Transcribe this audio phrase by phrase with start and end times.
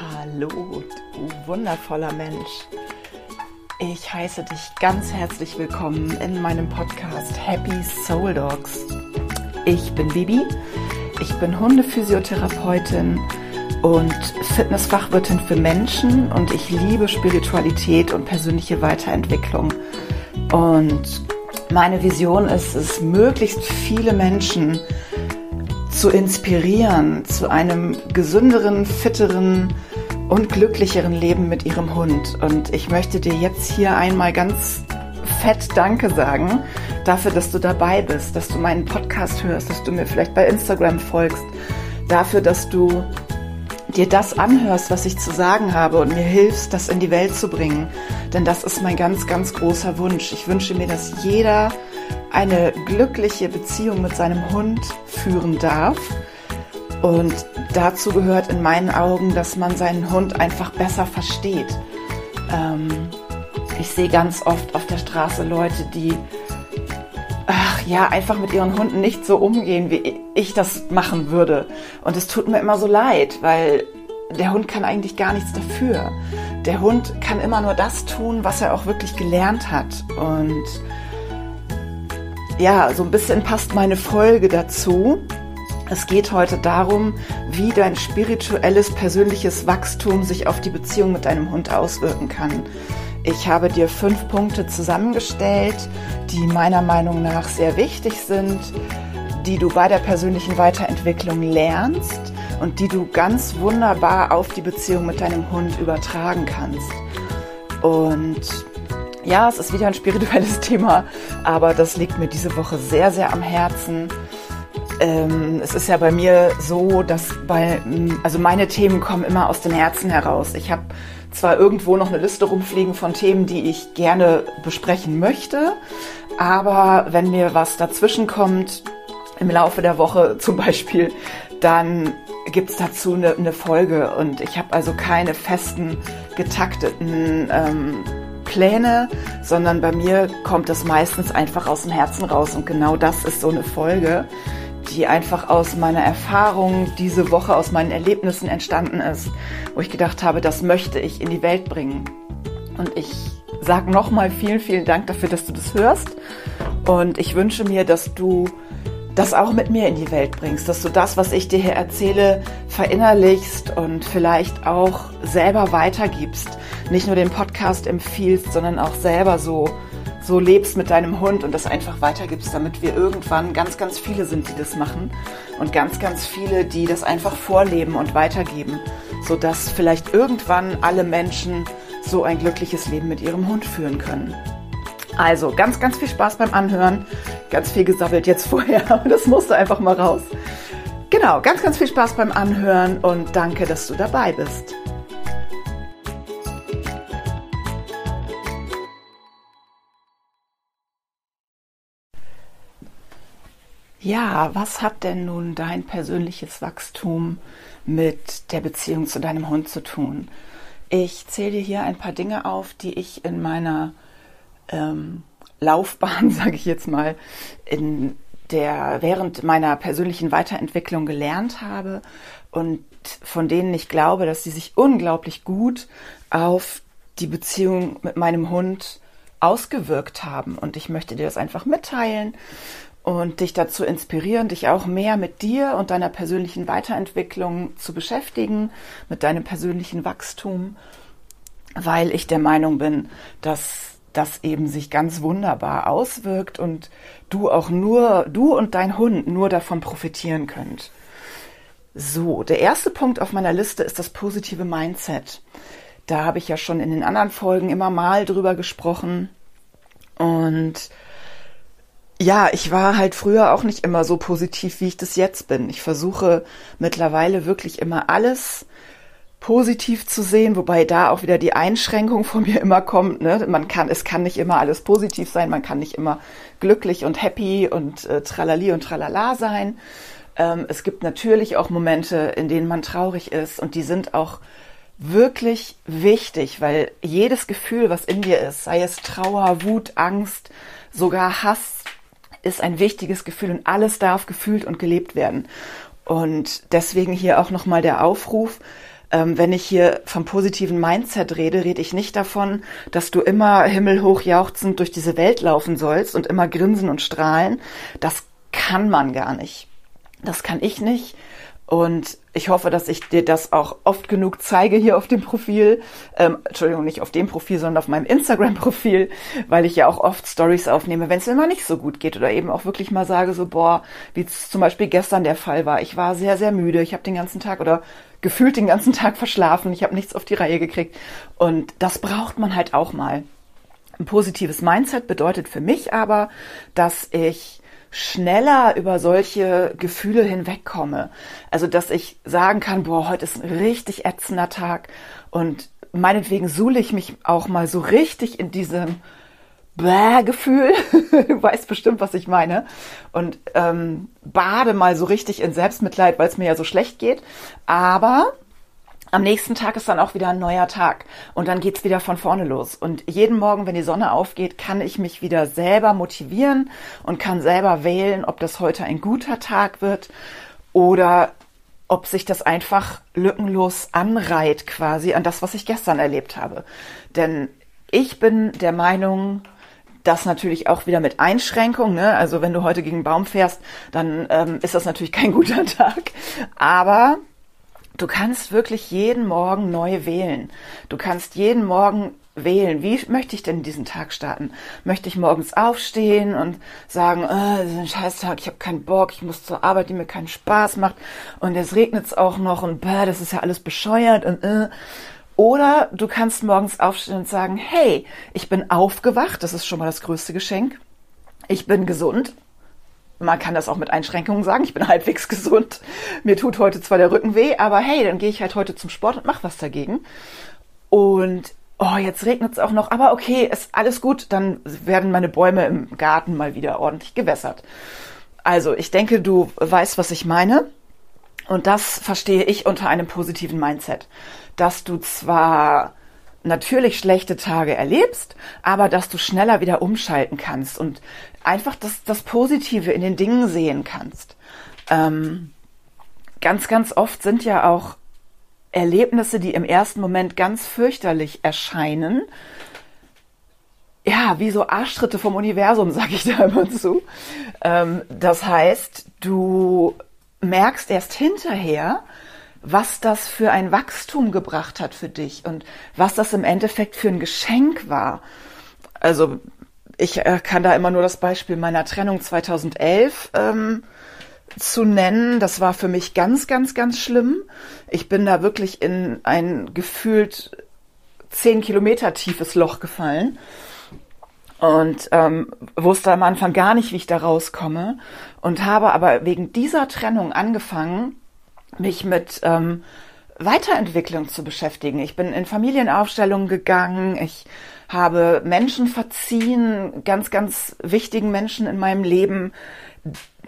[0.00, 2.68] Hallo, du wundervoller Mensch.
[3.80, 8.84] Ich heiße dich ganz herzlich willkommen in meinem Podcast Happy Soul Dogs.
[9.64, 10.42] Ich bin Bibi,
[11.20, 13.18] ich bin Hundephysiotherapeutin
[13.82, 14.14] und
[14.54, 19.74] Fitnessfachwirtin für Menschen und ich liebe Spiritualität und persönliche Weiterentwicklung.
[20.52, 21.22] Und
[21.72, 24.78] meine Vision ist es, möglichst viele Menschen
[25.90, 29.74] zu inspirieren zu einem gesünderen, fitteren
[30.28, 32.38] und glücklicheren Leben mit ihrem Hund.
[32.40, 34.84] Und ich möchte dir jetzt hier einmal ganz
[35.40, 36.62] fett Danke sagen
[37.04, 40.46] dafür, dass du dabei bist, dass du meinen Podcast hörst, dass du mir vielleicht bei
[40.46, 41.44] Instagram folgst,
[42.08, 43.04] dafür, dass du
[43.96, 47.34] dir das anhörst, was ich zu sagen habe und mir hilfst, das in die Welt
[47.34, 47.88] zu bringen.
[48.32, 50.32] Denn das ist mein ganz, ganz großer Wunsch.
[50.32, 51.72] Ich wünsche mir, dass jeder
[52.30, 55.98] eine glückliche Beziehung mit seinem Hund führen darf.
[57.02, 57.34] Und
[57.74, 61.78] dazu gehört in meinen Augen, dass man seinen Hund einfach besser versteht.
[62.52, 62.88] Ähm,
[63.78, 66.14] ich sehe ganz oft auf der Straße Leute, die
[67.46, 71.66] ach ja, einfach mit ihren Hunden nicht so umgehen, wie ich das machen würde.
[72.02, 73.84] Und es tut mir immer so leid, weil
[74.36, 76.12] der Hund kann eigentlich gar nichts dafür.
[76.66, 80.04] Der Hund kann immer nur das tun, was er auch wirklich gelernt hat.
[80.18, 80.64] Und
[82.58, 85.18] ja, so ein bisschen passt meine Folge dazu.
[85.90, 87.14] Es geht heute darum,
[87.50, 92.62] wie dein spirituelles, persönliches Wachstum sich auf die Beziehung mit deinem Hund auswirken kann.
[93.22, 95.88] Ich habe dir fünf Punkte zusammengestellt,
[96.30, 98.60] die meiner Meinung nach sehr wichtig sind,
[99.46, 105.06] die du bei der persönlichen Weiterentwicklung lernst und die du ganz wunderbar auf die Beziehung
[105.06, 106.90] mit deinem Hund übertragen kannst.
[107.82, 108.40] Und
[109.24, 111.04] ja, es ist wieder ein spirituelles Thema,
[111.44, 114.08] aber das liegt mir diese Woche sehr, sehr am Herzen.
[115.00, 117.80] Ähm, es ist ja bei mir so, dass bei,
[118.24, 120.54] also meine Themen kommen immer aus dem Herzen heraus.
[120.54, 120.82] Ich habe
[121.30, 125.74] zwar irgendwo noch eine Liste rumfliegen von Themen, die ich gerne besprechen möchte,
[126.38, 128.82] aber wenn mir was dazwischen kommt,
[129.38, 131.12] im Laufe der Woche zum Beispiel,
[131.60, 132.12] dann
[132.52, 134.14] gibt es dazu eine, eine, Folge.
[134.14, 135.96] Und ich habe also keine festen,
[136.36, 138.04] getakteten ähm,
[138.44, 139.08] Pläne,
[139.42, 142.54] sondern bei mir kommt es meistens einfach aus dem Herzen raus.
[142.54, 144.24] Und genau das ist so eine Folge,
[144.90, 149.30] die einfach aus meiner Erfahrung diese Woche, aus meinen Erlebnissen entstanden ist,
[149.74, 152.04] wo ich gedacht habe, das möchte ich in die Welt bringen.
[152.76, 153.12] Und ich
[153.60, 156.16] sage nochmal vielen, vielen Dank dafür, dass du das hörst
[156.86, 158.48] und ich wünsche mir, dass du
[159.14, 161.72] das auch mit mir in die Welt bringst, dass du das, was ich dir hier
[161.72, 166.56] erzähle, verinnerlichst und vielleicht auch selber weitergibst.
[166.90, 169.68] Nicht nur den Podcast empfiehlst, sondern auch selber so,
[170.28, 174.26] so lebst mit deinem Hund und das einfach weitergibst, damit wir irgendwann ganz, ganz viele
[174.26, 175.10] sind, die das machen
[175.58, 178.78] und ganz, ganz viele, die das einfach vorleben und weitergeben,
[179.26, 181.64] sodass vielleicht irgendwann alle Menschen
[182.02, 184.34] so ein glückliches Leben mit ihrem Hund führen können.
[185.16, 187.06] Also ganz, ganz viel Spaß beim Anhören.
[187.48, 190.20] Ganz viel gesabbelt jetzt vorher, aber das musste einfach mal raus.
[191.08, 194.74] Genau, ganz, ganz viel Spaß beim Anhören und danke, dass du dabei bist.
[204.00, 207.38] Ja, was hat denn nun dein persönliches Wachstum
[207.84, 210.28] mit der Beziehung zu deinem Hund zu tun?
[210.88, 213.92] Ich zähle dir hier ein paar Dinge auf, die ich in meiner
[214.68, 215.24] ähm,
[215.58, 217.16] Laufbahn, sage ich jetzt mal,
[217.64, 218.16] in
[218.52, 222.00] der während meiner persönlichen Weiterentwicklung gelernt habe
[222.52, 222.84] und
[223.22, 225.88] von denen ich glaube, dass sie sich unglaublich gut
[226.30, 226.82] auf
[227.18, 229.00] die Beziehung mit meinem Hund
[229.40, 230.56] ausgewirkt haben.
[230.56, 232.34] Und ich möchte dir das einfach mitteilen
[233.08, 238.68] und dich dazu inspirieren, dich auch mehr mit dir und deiner persönlichen Weiterentwicklung zu beschäftigen,
[239.08, 240.76] mit deinem persönlichen Wachstum,
[241.74, 243.08] weil ich der Meinung bin,
[243.40, 246.90] dass das eben sich ganz wunderbar auswirkt und
[247.30, 250.90] du auch nur, du und dein Hund nur davon profitieren könnt.
[251.94, 255.40] So, der erste Punkt auf meiner Liste ist das positive Mindset.
[256.04, 259.30] Da habe ich ja schon in den anderen Folgen immer mal drüber gesprochen.
[260.18, 260.90] Und
[262.20, 265.70] ja, ich war halt früher auch nicht immer so positiv, wie ich das jetzt bin.
[265.70, 266.44] Ich versuche
[266.78, 268.66] mittlerweile wirklich immer alles
[269.40, 273.20] positiv zu sehen, wobei da auch wieder die Einschränkung von mir immer kommt.
[273.20, 273.46] Ne?
[273.48, 276.18] Man kann, es kann nicht immer alles positiv sein, man kann nicht immer
[276.58, 279.78] glücklich und happy und äh, tralali und tralala sein.
[280.36, 284.40] Ähm, es gibt natürlich auch Momente, in denen man traurig ist und die sind auch
[284.98, 290.50] wirklich wichtig, weil jedes Gefühl, was in dir ist, sei es Trauer, Wut, Angst,
[290.92, 291.84] sogar Hass,
[292.42, 295.48] ist ein wichtiges Gefühl und alles darf gefühlt und gelebt werden.
[296.04, 298.60] Und deswegen hier auch nochmal der Aufruf,
[299.10, 303.62] Ähm, wenn ich hier vom positiven Mindset rede, rede ich nicht davon, dass du immer
[303.62, 307.58] himmelhoch jauchzend durch diese Welt laufen sollst und immer grinsen und strahlen.
[308.00, 309.66] Das kann man gar nicht.
[310.22, 311.16] Das kann ich nicht.
[311.64, 315.82] Und ich hoffe, dass ich dir das auch oft genug zeige hier auf dem Profil.
[316.16, 319.10] Ähm, Entschuldigung, nicht auf dem Profil, sondern auf meinem Instagram-Profil,
[319.48, 322.16] weil ich ja auch oft Stories aufnehme, wenn es mir mal nicht so gut geht
[322.16, 323.82] oder eben auch wirklich mal sage, so, boah,
[324.14, 325.82] wie zum Beispiel gestern der Fall war.
[325.82, 326.80] Ich war sehr, sehr müde.
[326.80, 327.82] Ich habe den ganzen Tag oder
[328.20, 329.72] gefühlt den ganzen Tag verschlafen.
[329.72, 330.96] Ich habe nichts auf die Reihe gekriegt.
[331.36, 333.24] Und das braucht man halt auch mal.
[333.98, 336.28] Ein positives Mindset bedeutet für mich aber,
[336.74, 341.10] dass ich schneller über solche Gefühle hinwegkomme.
[341.50, 344.88] Also, dass ich sagen kann, boah, heute ist ein richtig ätzender Tag
[345.30, 348.96] und meinetwegen suhle ich mich auch mal so richtig in diesem
[349.76, 350.72] Bäh-Gefühl.
[351.10, 352.66] du weißt bestimmt, was ich meine.
[353.12, 357.22] Und ähm, bade mal so richtig in Selbstmitleid, weil es mir ja so schlecht geht.
[357.66, 358.32] Aber
[359.10, 362.16] am nächsten Tag ist dann auch wieder ein neuer Tag und dann geht's wieder von
[362.16, 362.74] vorne los.
[362.74, 366.70] Und jeden Morgen, wenn die Sonne aufgeht, kann ich mich wieder selber motivieren
[367.02, 370.08] und kann selber wählen, ob das heute ein guter Tag wird
[370.72, 371.32] oder
[371.88, 376.64] ob sich das einfach lückenlos anreiht quasi an das, was ich gestern erlebt habe.
[377.16, 377.48] Denn
[377.90, 379.42] ich bin der Meinung,
[380.04, 381.94] das natürlich auch wieder mit Einschränkungen.
[381.94, 382.14] Ne?
[382.14, 383.60] Also wenn du heute gegen einen Baum fährst,
[383.90, 386.12] dann ähm, ist das natürlich kein guter Tag.
[386.56, 387.18] Aber
[387.98, 390.50] Du kannst wirklich jeden Morgen neu wählen.
[390.88, 392.80] Du kannst jeden Morgen wählen.
[392.80, 394.52] Wie möchte ich denn diesen Tag starten?
[394.84, 399.12] Möchte ich morgens aufstehen und sagen, äh, das ist ein Scheißtag, ich habe keinen Bock,
[399.12, 400.94] ich muss zur Arbeit, die mir keinen Spaß macht
[401.40, 404.68] und es regnet auch noch und bäh, das ist ja alles bescheuert und äh.
[405.34, 409.86] Oder du kannst morgens aufstehen und sagen, hey, ich bin aufgewacht, das ist schon mal
[409.86, 410.80] das größte Geschenk.
[411.48, 412.32] Ich bin gesund,
[413.18, 415.80] man kann das auch mit Einschränkungen sagen, ich bin halbwegs gesund.
[416.24, 418.90] Mir tut heute zwar der Rücken weh, aber hey, dann gehe ich halt heute zum
[418.90, 420.00] Sport und mach was dagegen.
[420.90, 425.28] Und oh, jetzt regnet es auch noch, aber okay, ist alles gut, dann werden meine
[425.28, 427.62] Bäume im Garten mal wieder ordentlich gewässert.
[428.44, 430.66] Also, ich denke, du weißt, was ich meine.
[431.48, 434.06] Und das verstehe ich unter einem positiven Mindset.
[434.56, 435.94] Dass du zwar
[436.42, 441.00] natürlich schlechte Tage erlebst, aber dass du schneller wieder umschalten kannst und
[441.42, 444.36] einfach das, das Positive in den Dingen sehen kannst.
[444.90, 445.52] Ähm,
[446.40, 447.96] ganz, ganz oft sind ja auch
[448.72, 452.22] Erlebnisse, die im ersten Moment ganz fürchterlich erscheinen,
[454.04, 457.02] ja, wie so Arschtritte vom Universum, sag ich da immer zu.
[457.62, 459.94] Ähm, das heißt, du
[460.40, 462.04] merkst erst hinterher,
[462.62, 465.64] was das für ein Wachstum gebracht hat für dich und
[465.96, 468.22] was das im Endeffekt für ein Geschenk war.
[468.94, 469.40] Also
[469.96, 473.82] ich äh, kann da immer nur das Beispiel meiner Trennung 2011 ähm,
[474.58, 475.40] zu nennen.
[475.40, 477.42] Das war für mich ganz, ganz, ganz schlimm.
[477.88, 480.50] Ich bin da wirklich in ein gefühlt
[481.30, 483.38] zehn Kilometer tiefes Loch gefallen
[484.58, 487.98] und ähm, wusste am Anfang gar nicht, wie ich da rauskomme
[488.40, 491.16] und habe aber wegen dieser Trennung angefangen,
[491.78, 492.84] mich mit ähm,
[493.38, 494.98] Weiterentwicklung zu beschäftigen.
[494.98, 497.44] Ich bin in Familienaufstellungen gegangen, ich
[497.88, 502.52] habe Menschen verziehen, ganz, ganz wichtigen Menschen in meinem Leben,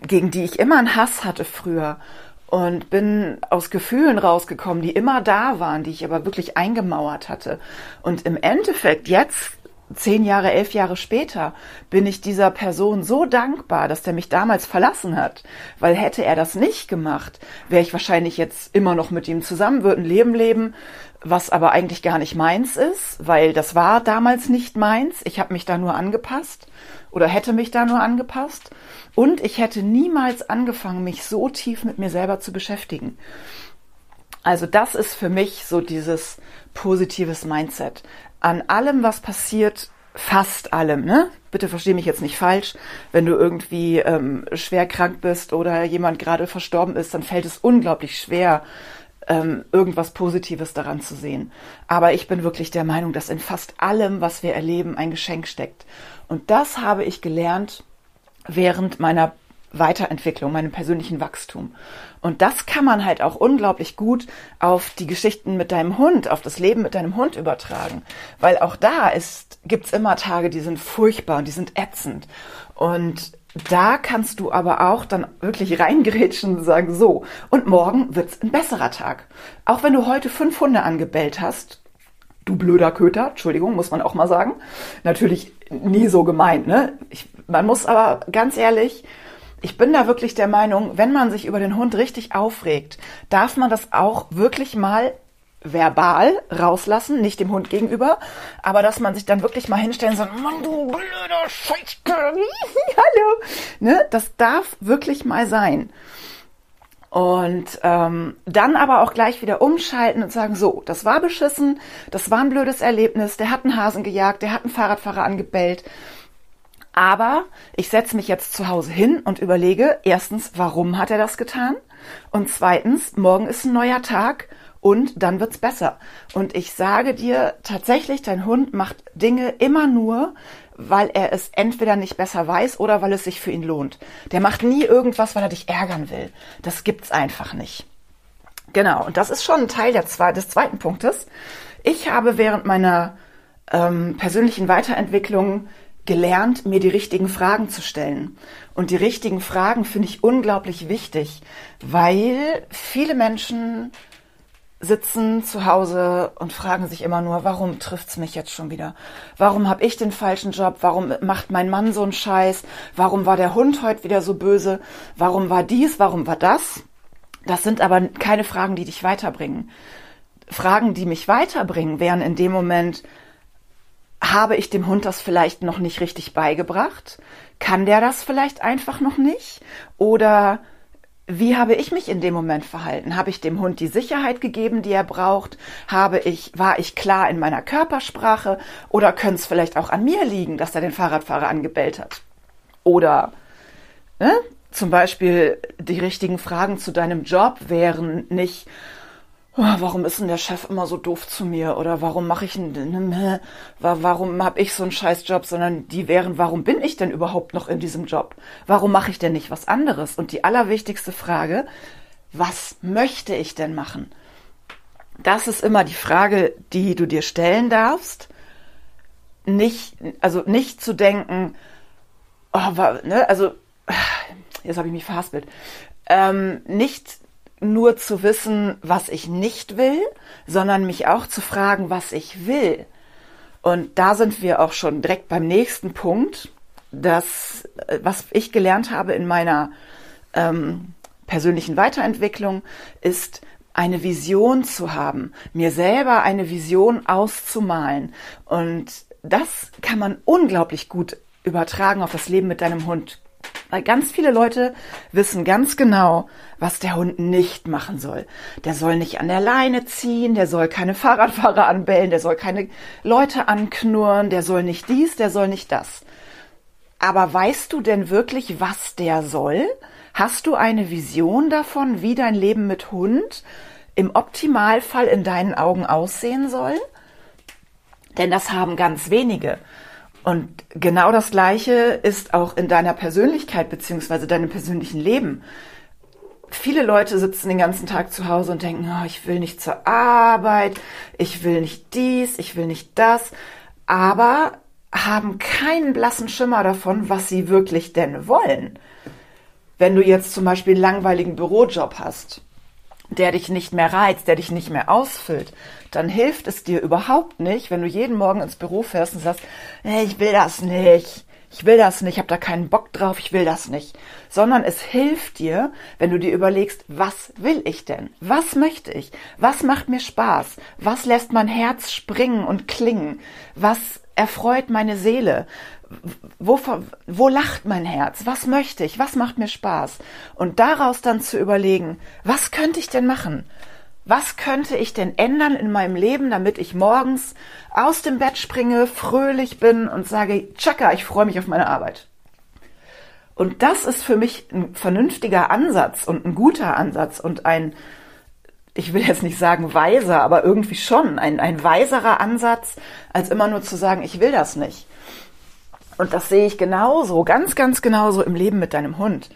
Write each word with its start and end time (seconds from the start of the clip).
gegen 0.06 0.30
die 0.30 0.44
ich 0.44 0.58
immer 0.58 0.78
einen 0.78 0.96
Hass 0.96 1.24
hatte 1.24 1.44
früher 1.44 1.98
und 2.46 2.90
bin 2.90 3.38
aus 3.48 3.70
Gefühlen 3.70 4.18
rausgekommen, 4.18 4.82
die 4.82 4.90
immer 4.90 5.20
da 5.20 5.60
waren, 5.60 5.84
die 5.84 5.90
ich 5.90 6.04
aber 6.04 6.24
wirklich 6.24 6.56
eingemauert 6.56 7.28
hatte. 7.28 7.60
Und 8.02 8.26
im 8.26 8.36
Endeffekt 8.36 9.08
jetzt 9.08 9.52
zehn 9.94 10.24
Jahre, 10.24 10.52
elf 10.52 10.72
Jahre 10.72 10.96
später 10.96 11.54
bin 11.88 12.06
ich 12.06 12.20
dieser 12.20 12.50
Person 12.50 13.02
so 13.02 13.24
dankbar, 13.24 13.88
dass 13.88 14.02
der 14.02 14.12
mich 14.12 14.28
damals 14.28 14.66
verlassen 14.66 15.16
hat. 15.16 15.42
Weil 15.78 15.94
hätte 15.94 16.24
er 16.24 16.36
das 16.36 16.54
nicht 16.54 16.88
gemacht, 16.88 17.40
wäre 17.68 17.82
ich 17.82 17.92
wahrscheinlich 17.92 18.36
jetzt 18.36 18.74
immer 18.74 18.94
noch 18.94 19.10
mit 19.10 19.28
ihm 19.28 19.42
zusammen, 19.42 19.82
würde 19.82 20.02
ein 20.02 20.06
Leben 20.06 20.34
leben, 20.34 20.74
was 21.22 21.50
aber 21.50 21.72
eigentlich 21.72 22.02
gar 22.02 22.18
nicht 22.18 22.34
meins 22.34 22.76
ist, 22.76 23.18
weil 23.18 23.52
das 23.52 23.74
war 23.74 24.00
damals 24.00 24.48
nicht 24.48 24.76
meins. 24.76 25.20
Ich 25.24 25.38
habe 25.38 25.52
mich 25.52 25.64
da 25.64 25.76
nur 25.76 25.94
angepasst 25.94 26.66
oder 27.10 27.26
hätte 27.26 27.52
mich 27.52 27.70
da 27.70 27.84
nur 27.84 28.00
angepasst. 28.00 28.70
Und 29.14 29.42
ich 29.42 29.58
hätte 29.58 29.82
niemals 29.82 30.48
angefangen, 30.48 31.04
mich 31.04 31.24
so 31.24 31.48
tief 31.48 31.84
mit 31.84 31.98
mir 31.98 32.10
selber 32.10 32.40
zu 32.40 32.52
beschäftigen. 32.52 33.18
Also 34.42 34.64
das 34.64 34.94
ist 34.94 35.14
für 35.14 35.28
mich 35.28 35.66
so 35.66 35.82
dieses 35.82 36.38
positives 36.72 37.44
Mindset 37.44 38.02
an 38.40 38.62
allem, 38.66 39.02
was 39.02 39.20
passiert, 39.20 39.90
fast 40.14 40.72
allem, 40.72 41.04
ne? 41.04 41.30
Bitte 41.50 41.68
verstehe 41.68 41.94
mich 41.94 42.06
jetzt 42.06 42.22
nicht 42.22 42.36
falsch. 42.36 42.74
Wenn 43.12 43.26
du 43.26 43.34
irgendwie 43.34 43.98
ähm, 43.98 44.44
schwer 44.52 44.86
krank 44.86 45.20
bist 45.20 45.52
oder 45.52 45.84
jemand 45.84 46.18
gerade 46.18 46.46
verstorben 46.46 46.96
ist, 46.96 47.14
dann 47.14 47.22
fällt 47.22 47.44
es 47.44 47.58
unglaublich 47.58 48.18
schwer, 48.18 48.62
ähm, 49.28 49.64
irgendwas 49.72 50.10
Positives 50.12 50.74
daran 50.74 51.00
zu 51.00 51.14
sehen. 51.14 51.52
Aber 51.86 52.12
ich 52.12 52.28
bin 52.28 52.42
wirklich 52.42 52.70
der 52.70 52.84
Meinung, 52.84 53.12
dass 53.12 53.30
in 53.30 53.38
fast 53.38 53.74
allem, 53.78 54.20
was 54.20 54.42
wir 54.42 54.54
erleben, 54.54 54.96
ein 54.96 55.10
Geschenk 55.10 55.46
steckt. 55.46 55.86
Und 56.28 56.50
das 56.50 56.78
habe 56.78 57.04
ich 57.04 57.20
gelernt 57.20 57.84
während 58.46 59.00
meiner 59.00 59.32
Weiterentwicklung, 59.72 60.52
meinem 60.52 60.72
persönlichen 60.72 61.20
Wachstum. 61.20 61.74
Und 62.20 62.42
das 62.42 62.66
kann 62.66 62.84
man 62.84 63.04
halt 63.04 63.22
auch 63.22 63.36
unglaublich 63.36 63.96
gut 63.96 64.26
auf 64.58 64.90
die 64.98 65.06
Geschichten 65.06 65.56
mit 65.56 65.72
deinem 65.72 65.96
Hund, 65.98 66.28
auf 66.28 66.42
das 66.42 66.58
Leben 66.58 66.82
mit 66.82 66.94
deinem 66.94 67.16
Hund 67.16 67.36
übertragen. 67.36 68.02
Weil 68.40 68.58
auch 68.58 68.76
da 68.76 69.08
ist, 69.08 69.58
gibt's 69.64 69.92
immer 69.92 70.16
Tage, 70.16 70.50
die 70.50 70.60
sind 70.60 70.78
furchtbar 70.78 71.38
und 71.38 71.48
die 71.48 71.52
sind 71.52 71.78
ätzend. 71.78 72.26
Und 72.74 73.32
da 73.68 73.98
kannst 73.98 74.38
du 74.38 74.52
aber 74.52 74.90
auch 74.90 75.04
dann 75.04 75.26
wirklich 75.40 75.80
reingerätschen 75.80 76.58
und 76.58 76.64
sagen, 76.64 76.94
so, 76.94 77.24
und 77.48 77.66
morgen 77.66 78.14
wird's 78.14 78.40
ein 78.42 78.50
besserer 78.50 78.90
Tag. 78.90 79.26
Auch 79.64 79.82
wenn 79.82 79.92
du 79.92 80.06
heute 80.06 80.28
fünf 80.28 80.60
Hunde 80.60 80.82
angebellt 80.82 81.40
hast, 81.40 81.80
du 82.44 82.56
blöder 82.56 82.92
Köter, 82.92 83.28
Entschuldigung, 83.30 83.74
muss 83.74 83.90
man 83.90 84.02
auch 84.02 84.14
mal 84.14 84.28
sagen. 84.28 84.54
Natürlich 85.04 85.52
nie 85.70 86.08
so 86.08 86.24
gemeint, 86.24 86.66
ne? 86.66 86.94
Ich, 87.10 87.28
man 87.46 87.66
muss 87.66 87.86
aber 87.86 88.20
ganz 88.30 88.56
ehrlich, 88.56 89.04
ich 89.62 89.76
bin 89.76 89.92
da 89.92 90.06
wirklich 90.06 90.34
der 90.34 90.48
Meinung, 90.48 90.96
wenn 90.96 91.12
man 91.12 91.30
sich 91.30 91.46
über 91.46 91.60
den 91.60 91.76
Hund 91.76 91.94
richtig 91.94 92.34
aufregt, 92.34 92.98
darf 93.28 93.56
man 93.56 93.70
das 93.70 93.92
auch 93.92 94.26
wirklich 94.30 94.76
mal 94.76 95.12
verbal 95.62 96.40
rauslassen, 96.50 97.20
nicht 97.20 97.38
dem 97.38 97.50
Hund 97.50 97.68
gegenüber, 97.68 98.18
aber 98.62 98.82
dass 98.82 98.98
man 98.98 99.14
sich 99.14 99.26
dann 99.26 99.42
wirklich 99.42 99.68
mal 99.68 99.76
hinstellen 99.76 100.16
soll, 100.16 100.28
Mann, 100.28 100.62
du 100.62 100.86
blöder 100.86 101.48
Scheiß, 101.48 101.98
hallo, 102.06 103.42
ne, 103.78 104.06
das 104.10 104.36
darf 104.36 104.76
wirklich 104.80 105.24
mal 105.24 105.46
sein. 105.46 105.90
Und 107.10 107.80
ähm, 107.82 108.36
dann 108.46 108.76
aber 108.76 109.02
auch 109.02 109.12
gleich 109.12 109.42
wieder 109.42 109.60
umschalten 109.60 110.22
und 110.22 110.32
sagen, 110.32 110.54
so, 110.54 110.82
das 110.86 111.04
war 111.04 111.20
beschissen, 111.20 111.80
das 112.12 112.30
war 112.30 112.38
ein 112.38 112.50
blödes 112.50 112.80
Erlebnis, 112.80 113.36
der 113.36 113.50
hat 113.50 113.64
einen 113.64 113.76
Hasen 113.76 114.04
gejagt, 114.04 114.42
der 114.42 114.52
hat 114.52 114.62
einen 114.62 114.72
Fahrradfahrer 114.72 115.24
angebellt. 115.24 115.82
Aber 116.92 117.44
ich 117.76 117.88
setze 117.88 118.16
mich 118.16 118.28
jetzt 118.28 118.52
zu 118.52 118.68
Hause 118.68 118.90
hin 118.90 119.20
und 119.20 119.38
überlege, 119.38 119.98
erstens, 120.02 120.52
warum 120.56 120.98
hat 120.98 121.10
er 121.10 121.18
das 121.18 121.36
getan? 121.36 121.76
Und 122.30 122.48
zweitens, 122.48 123.16
morgen 123.16 123.46
ist 123.46 123.64
ein 123.64 123.72
neuer 123.72 124.02
Tag 124.02 124.48
und 124.80 125.22
dann 125.22 125.40
wird's 125.40 125.58
besser. 125.58 125.98
Und 126.32 126.56
ich 126.56 126.72
sage 126.72 127.14
dir 127.14 127.54
tatsächlich, 127.62 128.22
dein 128.22 128.44
Hund 128.44 128.74
macht 128.74 128.96
Dinge 129.14 129.50
immer 129.58 129.86
nur, 129.86 130.34
weil 130.76 131.10
er 131.12 131.32
es 131.32 131.50
entweder 131.52 131.96
nicht 131.96 132.16
besser 132.16 132.46
weiß 132.46 132.80
oder 132.80 133.02
weil 133.02 133.12
es 133.12 133.24
sich 133.24 133.40
für 133.40 133.50
ihn 133.50 133.62
lohnt. 133.62 133.98
Der 134.32 134.40
macht 134.40 134.62
nie 134.62 134.82
irgendwas, 134.82 135.36
weil 135.36 135.42
er 135.42 135.48
dich 135.50 135.68
ärgern 135.68 136.10
will. 136.10 136.32
Das 136.62 136.84
gibt's 136.84 137.12
einfach 137.12 137.52
nicht. 137.52 137.86
Genau, 138.72 139.04
und 139.04 139.16
das 139.16 139.30
ist 139.30 139.44
schon 139.44 139.62
ein 139.62 139.68
Teil 139.68 139.92
der 139.92 140.06
zwei, 140.06 140.32
des 140.32 140.48
zweiten 140.48 140.78
Punktes. 140.78 141.26
Ich 141.82 142.10
habe 142.10 142.38
während 142.38 142.64
meiner 142.64 143.16
ähm, 143.70 144.16
persönlichen 144.16 144.68
Weiterentwicklung 144.68 145.68
gelernt, 146.06 146.66
mir 146.66 146.80
die 146.80 146.88
richtigen 146.88 147.28
Fragen 147.28 147.68
zu 147.68 147.82
stellen. 147.82 148.36
Und 148.74 148.90
die 148.90 148.96
richtigen 148.96 149.40
Fragen 149.40 149.84
finde 149.84 150.08
ich 150.08 150.24
unglaublich 150.24 150.88
wichtig, 150.88 151.42
weil 151.84 152.66
viele 152.70 153.14
Menschen 153.14 153.92
sitzen 154.80 155.44
zu 155.44 155.66
Hause 155.66 156.32
und 156.38 156.54
fragen 156.54 156.88
sich 156.88 157.02
immer 157.02 157.20
nur, 157.20 157.44
warum 157.44 157.78
trifft's 157.78 158.16
mich 158.16 158.34
jetzt 158.34 158.50
schon 158.50 158.70
wieder? 158.70 158.94
Warum 159.36 159.68
habe 159.68 159.84
ich 159.84 159.98
den 159.98 160.10
falschen 160.10 160.52
Job? 160.52 160.78
Warum 160.80 161.12
macht 161.20 161.50
mein 161.50 161.68
Mann 161.68 161.92
so 161.92 162.02
einen 162.02 162.12
Scheiß? 162.12 162.62
Warum 162.96 163.26
war 163.26 163.36
der 163.36 163.54
Hund 163.54 163.82
heute 163.82 164.04
wieder 164.04 164.22
so 164.22 164.34
böse? 164.34 164.80
Warum 165.16 165.50
war 165.50 165.62
dies? 165.62 165.98
Warum 165.98 166.26
war 166.26 166.36
das? 166.36 166.82
Das 167.44 167.62
sind 167.62 167.82
aber 167.82 168.00
keine 168.00 168.44
Fragen, 168.44 168.74
die 168.74 168.86
dich 168.86 169.04
weiterbringen. 169.04 169.70
Fragen, 170.48 170.94
die 170.94 171.06
mich 171.06 171.28
weiterbringen, 171.28 172.00
wären 172.00 172.22
in 172.22 172.34
dem 172.34 172.50
Moment, 172.50 173.02
habe 174.32 174.56
ich 174.56 174.70
dem 174.70 174.86
Hund 174.86 175.04
das 175.04 175.20
vielleicht 175.20 175.62
noch 175.62 175.78
nicht 175.78 176.00
richtig 176.00 176.34
beigebracht? 176.34 177.18
Kann 177.58 177.86
der 177.86 178.00
das 178.00 178.22
vielleicht 178.22 178.62
einfach 178.62 179.00
noch 179.00 179.18
nicht? 179.18 179.60
Oder 179.98 180.60
wie 181.26 181.56
habe 181.56 181.74
ich 181.74 181.92
mich 181.92 182.08
in 182.08 182.20
dem 182.20 182.34
Moment 182.34 182.64
verhalten? 182.64 183.16
Habe 183.16 183.30
ich 183.30 183.40
dem 183.40 183.60
Hund 183.60 183.78
die 183.78 183.86
Sicherheit 183.86 184.40
gegeben, 184.40 184.82
die 184.82 184.92
er 184.92 185.04
braucht? 185.04 185.58
Habe 185.86 186.18
ich, 186.18 186.52
war 186.56 186.78
ich 186.78 186.96
klar 186.96 187.30
in 187.30 187.38
meiner 187.38 187.62
Körpersprache? 187.62 188.58
Oder 188.88 189.12
könnte 189.12 189.36
es 189.36 189.46
vielleicht 189.46 189.76
auch 189.76 189.90
an 189.90 190.04
mir 190.04 190.24
liegen, 190.24 190.58
dass 190.58 190.74
er 190.74 190.80
den 190.80 190.92
Fahrradfahrer 190.92 191.48
angebellt 191.48 191.98
hat? 191.98 192.22
Oder 192.82 193.32
ne? 194.18 194.32
zum 194.70 194.90
Beispiel 194.90 195.58
die 195.78 196.00
richtigen 196.00 196.38
Fragen 196.38 196.78
zu 196.78 196.92
deinem 196.92 197.22
Job 197.22 197.58
wären 197.68 198.26
nicht, 198.28 198.66
warum 199.56 200.04
ist 200.04 200.20
denn 200.20 200.28
der 200.28 200.38
Chef 200.38 200.68
immer 200.70 200.86
so 200.86 200.96
doof 200.96 201.26
zu 201.26 201.44
mir 201.44 201.76
oder 201.76 202.00
warum 202.00 202.26
mache 202.26 202.44
ich 202.44 202.56
einen, 202.56 203.40
warum 203.80 204.42
habe 204.42 204.60
ich 204.60 204.72
so 204.72 204.84
einen 204.84 204.92
Scheißjob, 204.92 205.44
sondern 205.44 205.88
die 205.88 206.08
wären, 206.08 206.38
warum 206.38 206.64
bin 206.64 206.80
ich 206.80 206.96
denn 206.96 207.10
überhaupt 207.10 207.52
noch 207.52 207.68
in 207.68 207.80
diesem 207.80 208.06
Job? 208.06 208.36
Warum 208.66 208.92
mache 208.92 209.10
ich 209.10 209.18
denn 209.18 209.32
nicht 209.32 209.50
was 209.50 209.66
anderes? 209.66 210.16
Und 210.16 210.32
die 210.32 210.44
allerwichtigste 210.44 211.12
Frage, 211.12 211.66
was 212.32 212.76
möchte 212.80 213.34
ich 213.34 213.54
denn 213.54 213.74
machen? 213.74 214.12
Das 215.18 215.48
ist 215.48 215.62
immer 215.62 215.84
die 215.84 215.94
Frage, 215.94 216.54
die 216.72 216.94
du 216.94 217.06
dir 217.06 217.22
stellen 217.22 217.70
darfst. 217.70 218.28
Nicht, 219.46 219.96
also 220.20 220.42
nicht 220.46 220.80
zu 220.80 220.94
denken, 220.94 221.56
oh, 222.52 222.70
ne, 223.02 223.28
also 223.28 223.52
jetzt 224.62 224.76
habe 224.76 224.88
ich 224.88 224.94
mich 224.94 225.04
verhaspelt. 225.04 225.46
Ähm, 226.06 226.62
nicht 226.66 227.18
nur 227.60 227.96
zu 227.96 228.22
wissen, 228.22 228.78
was 228.82 229.08
ich 229.08 229.28
nicht 229.28 229.76
will, 229.76 230.00
sondern 230.46 230.86
mich 230.86 231.06
auch 231.06 231.26
zu 231.26 231.40
fragen, 231.40 231.90
was 231.90 232.12
ich 232.12 232.46
will. 232.46 232.86
Und 233.62 233.98
da 233.98 234.14
sind 234.14 234.40
wir 234.42 234.60
auch 234.60 234.72
schon 234.72 235.02
direkt 235.02 235.28
beim 235.28 235.46
nächsten 235.46 235.92
Punkt, 235.92 236.50
das, 236.92 237.68
äh, 237.86 238.00
was 238.02 238.24
ich 238.30 238.52
gelernt 238.52 238.90
habe 238.90 239.12
in 239.12 239.26
meiner 239.26 239.70
ähm, 240.32 240.94
persönlichen 241.26 241.76
Weiterentwicklung, 241.76 242.62
ist 243.00 243.42
eine 243.72 244.02
Vision 244.02 244.64
zu 244.64 244.94
haben, 244.94 245.32
mir 245.52 245.70
selber 245.70 246.22
eine 246.22 246.50
Vision 246.50 247.06
auszumalen. 247.06 248.14
Und 248.44 248.90
das 249.22 249.70
kann 249.80 249.98
man 249.98 250.18
unglaublich 250.24 250.88
gut 250.88 251.16
übertragen 251.44 252.02
auf 252.02 252.12
das 252.12 252.28
Leben 252.28 252.48
mit 252.48 252.60
deinem 252.60 252.86
Hund. 252.86 253.20
Weil 253.70 253.82
ganz 253.82 254.10
viele 254.10 254.32
Leute 254.32 254.74
wissen 255.12 255.44
ganz 255.44 255.76
genau, 255.76 256.28
was 256.58 256.80
der 256.80 256.96
Hund 256.96 257.18
nicht 257.18 257.68
machen 257.68 257.98
soll. 257.98 258.26
Der 258.64 258.74
soll 258.74 258.96
nicht 258.96 259.20
an 259.20 259.28
der 259.28 259.40
Leine 259.40 259.84
ziehen, 259.84 260.34
der 260.34 260.46
soll 260.46 260.68
keine 260.68 260.94
Fahrradfahrer 261.02 261.66
anbellen, 261.66 262.10
der 262.10 262.20
soll 262.20 262.36
keine 262.36 262.68
Leute 263.02 263.48
anknurren, 263.48 264.30
der 264.30 264.42
soll 264.42 264.62
nicht 264.62 264.88
dies, 264.88 265.16
der 265.16 265.30
soll 265.30 265.48
nicht 265.48 265.70
das. 265.70 266.04
Aber 266.98 267.32
weißt 267.32 267.72
du 267.72 267.80
denn 267.80 268.10
wirklich, 268.10 268.60
was 268.60 268.94
der 268.96 269.22
soll? 269.22 269.66
Hast 270.12 270.46
du 270.46 270.54
eine 270.54 270.90
Vision 270.90 271.48
davon, 271.48 272.02
wie 272.02 272.14
dein 272.14 272.34
Leben 272.34 272.66
mit 272.66 272.92
Hund 272.92 273.44
im 273.94 274.10
Optimalfall 274.14 275.06
in 275.06 275.24
deinen 275.24 275.54
Augen 275.54 275.86
aussehen 275.86 276.50
soll? 276.50 276.74
Denn 278.18 278.30
das 278.30 278.52
haben 278.52 278.76
ganz 278.76 279.08
wenige. 279.08 279.58
Und 280.22 280.48
genau 280.70 281.12
das 281.12 281.30
Gleiche 281.30 281.72
ist 282.02 282.34
auch 282.34 282.56
in 282.56 282.68
deiner 282.68 282.92
Persönlichkeit 282.92 283.70
beziehungsweise 283.70 284.26
deinem 284.26 284.50
persönlichen 284.50 285.00
Leben. 285.00 285.42
Viele 286.50 286.82
Leute 286.82 287.18
sitzen 287.18 287.48
den 287.48 287.58
ganzen 287.58 287.86
Tag 287.86 288.12
zu 288.12 288.28
Hause 288.28 288.52
und 288.52 288.62
denken, 288.62 288.90
oh, 288.90 289.06
ich 289.06 289.26
will 289.26 289.38
nicht 289.38 289.60
zur 289.60 289.86
Arbeit, 289.86 290.80
ich 291.16 291.44
will 291.44 291.60
nicht 291.60 291.94
dies, 291.94 292.38
ich 292.38 292.56
will 292.56 292.66
nicht 292.66 292.98
das, 292.98 293.30
aber 293.86 294.52
haben 294.92 295.38
keinen 295.38 295.92
blassen 295.92 296.28
Schimmer 296.28 296.64
davon, 296.64 297.08
was 297.08 297.28
sie 297.28 297.48
wirklich 297.48 297.92
denn 297.92 298.26
wollen. 298.26 298.78
Wenn 299.78 299.94
du 299.94 300.02
jetzt 300.02 300.34
zum 300.34 300.44
Beispiel 300.44 300.74
einen 300.74 300.82
langweiligen 300.82 301.36
Bürojob 301.36 301.98
hast, 301.98 302.42
der 303.10 303.32
dich 303.32 303.48
nicht 303.48 303.72
mehr 303.72 303.92
reizt, 303.92 304.28
der 304.28 304.36
dich 304.36 304.50
nicht 304.50 304.70
mehr 304.70 304.88
ausfüllt, 304.88 305.52
dann 305.90 306.08
hilft 306.08 306.46
es 306.46 306.64
dir 306.64 306.80
überhaupt 306.80 307.40
nicht, 307.40 307.70
wenn 307.70 307.82
du 307.82 307.88
jeden 307.88 308.16
Morgen 308.16 308.40
ins 308.40 308.56
Büro 308.56 308.82
fährst 308.82 309.14
und 309.14 309.20
sagst, 309.20 309.42
hey, 309.82 310.04
ich 310.04 310.18
will 310.18 310.32
das 310.32 310.62
nicht, 310.62 311.24
ich 311.52 311.66
will 311.66 311.76
das 311.76 312.00
nicht, 312.00 312.14
ich 312.14 312.18
habe 312.18 312.28
da 312.28 312.36
keinen 312.36 312.68
Bock 312.68 312.92
drauf, 312.92 313.18
ich 313.18 313.32
will 313.32 313.44
das 313.44 313.68
nicht. 313.68 313.98
Sondern 314.28 314.62
es 314.62 314.80
hilft 314.80 315.40
dir, 315.40 315.72
wenn 315.98 316.10
du 316.10 316.18
dir 316.18 316.32
überlegst, 316.32 316.84
was 316.86 317.32
will 317.36 317.62
ich 317.64 317.84
denn? 317.84 318.10
Was 318.20 318.54
möchte 318.54 318.92
ich? 318.92 319.10
Was 319.36 319.64
macht 319.64 319.88
mir 319.88 319.98
Spaß? 319.98 320.56
Was 320.78 321.06
lässt 321.06 321.32
mein 321.32 321.48
Herz 321.48 321.90
springen 321.90 322.44
und 322.44 322.68
klingen? 322.68 323.18
Was 323.56 323.99
erfreut 324.16 324.70
meine 324.70 324.96
Seele? 324.96 325.46
wo, 326.38 326.60
wo 327.06 327.28
lacht 327.28 327.64
mein 327.64 327.84
Herz? 327.84 328.22
Was 328.24 328.46
möchte 328.46 328.84
ich? 328.84 328.98
Was 328.98 329.16
macht 329.16 329.38
mir 329.38 329.48
Spaß? 329.48 329.98
Und 330.34 330.58
daraus 330.60 331.00
dann 331.00 331.20
zu 331.20 331.38
überlegen, 331.38 331.98
was 332.24 332.50
könnte 332.50 332.80
ich 332.80 332.88
denn 332.88 333.06
machen? 333.06 333.44
Was 334.04 334.36
könnte 334.36 334.76
ich 334.76 334.94
denn 334.94 335.18
ändern 335.18 335.54
in 335.54 335.70
meinem 335.70 335.94
Leben, 335.94 336.30
damit 336.30 336.58
ich 336.58 336.74
morgens 336.74 337.34
aus 337.70 338.02
dem 338.02 338.18
Bett 338.18 338.38
springe, 338.38 338.86
fröhlich 338.86 339.60
bin 339.60 339.88
und 339.88 340.08
sage, 340.08 340.48
Chaka, 340.54 340.92
ich 340.92 341.04
freue 341.04 341.26
mich 341.26 341.38
auf 341.38 341.46
meine 341.46 341.66
Arbeit. 341.66 342.06
Und 343.34 343.62
das 343.62 343.84
ist 343.84 344.02
für 344.02 344.16
mich 344.16 344.48
ein 344.52 344.74
vernünftiger 344.74 345.50
Ansatz 345.50 346.04
und 346.04 346.24
ein 346.24 346.34
guter 346.34 346.76
Ansatz 346.76 347.20
und 347.20 347.46
ein, 347.46 347.74
ich 348.80 348.94
will 348.94 349.02
jetzt 349.06 349.22
nicht 349.22 349.38
sagen 349.38 349.74
weiser, 349.74 350.22
aber 350.22 350.42
irgendwie 350.42 350.74
schon 350.74 351.18
ein, 351.18 351.38
ein 351.38 351.62
weiserer 351.62 352.18
Ansatz, 352.18 352.76
als 353.12 353.28
immer 353.28 353.46
nur 353.46 353.60
zu 353.60 353.76
sagen, 353.76 354.02
ich 354.02 354.20
will 354.20 354.32
das 354.32 354.56
nicht. 354.56 354.86
Und 355.98 356.14
das 356.14 356.30
sehe 356.30 356.46
ich 356.46 356.56
genauso, 356.56 357.22
ganz, 357.24 357.54
ganz 357.54 357.82
genauso 357.82 358.22
im 358.22 358.34
Leben 358.34 358.58
mit 358.58 358.72
deinem 358.72 358.96
Hund. 358.96 359.28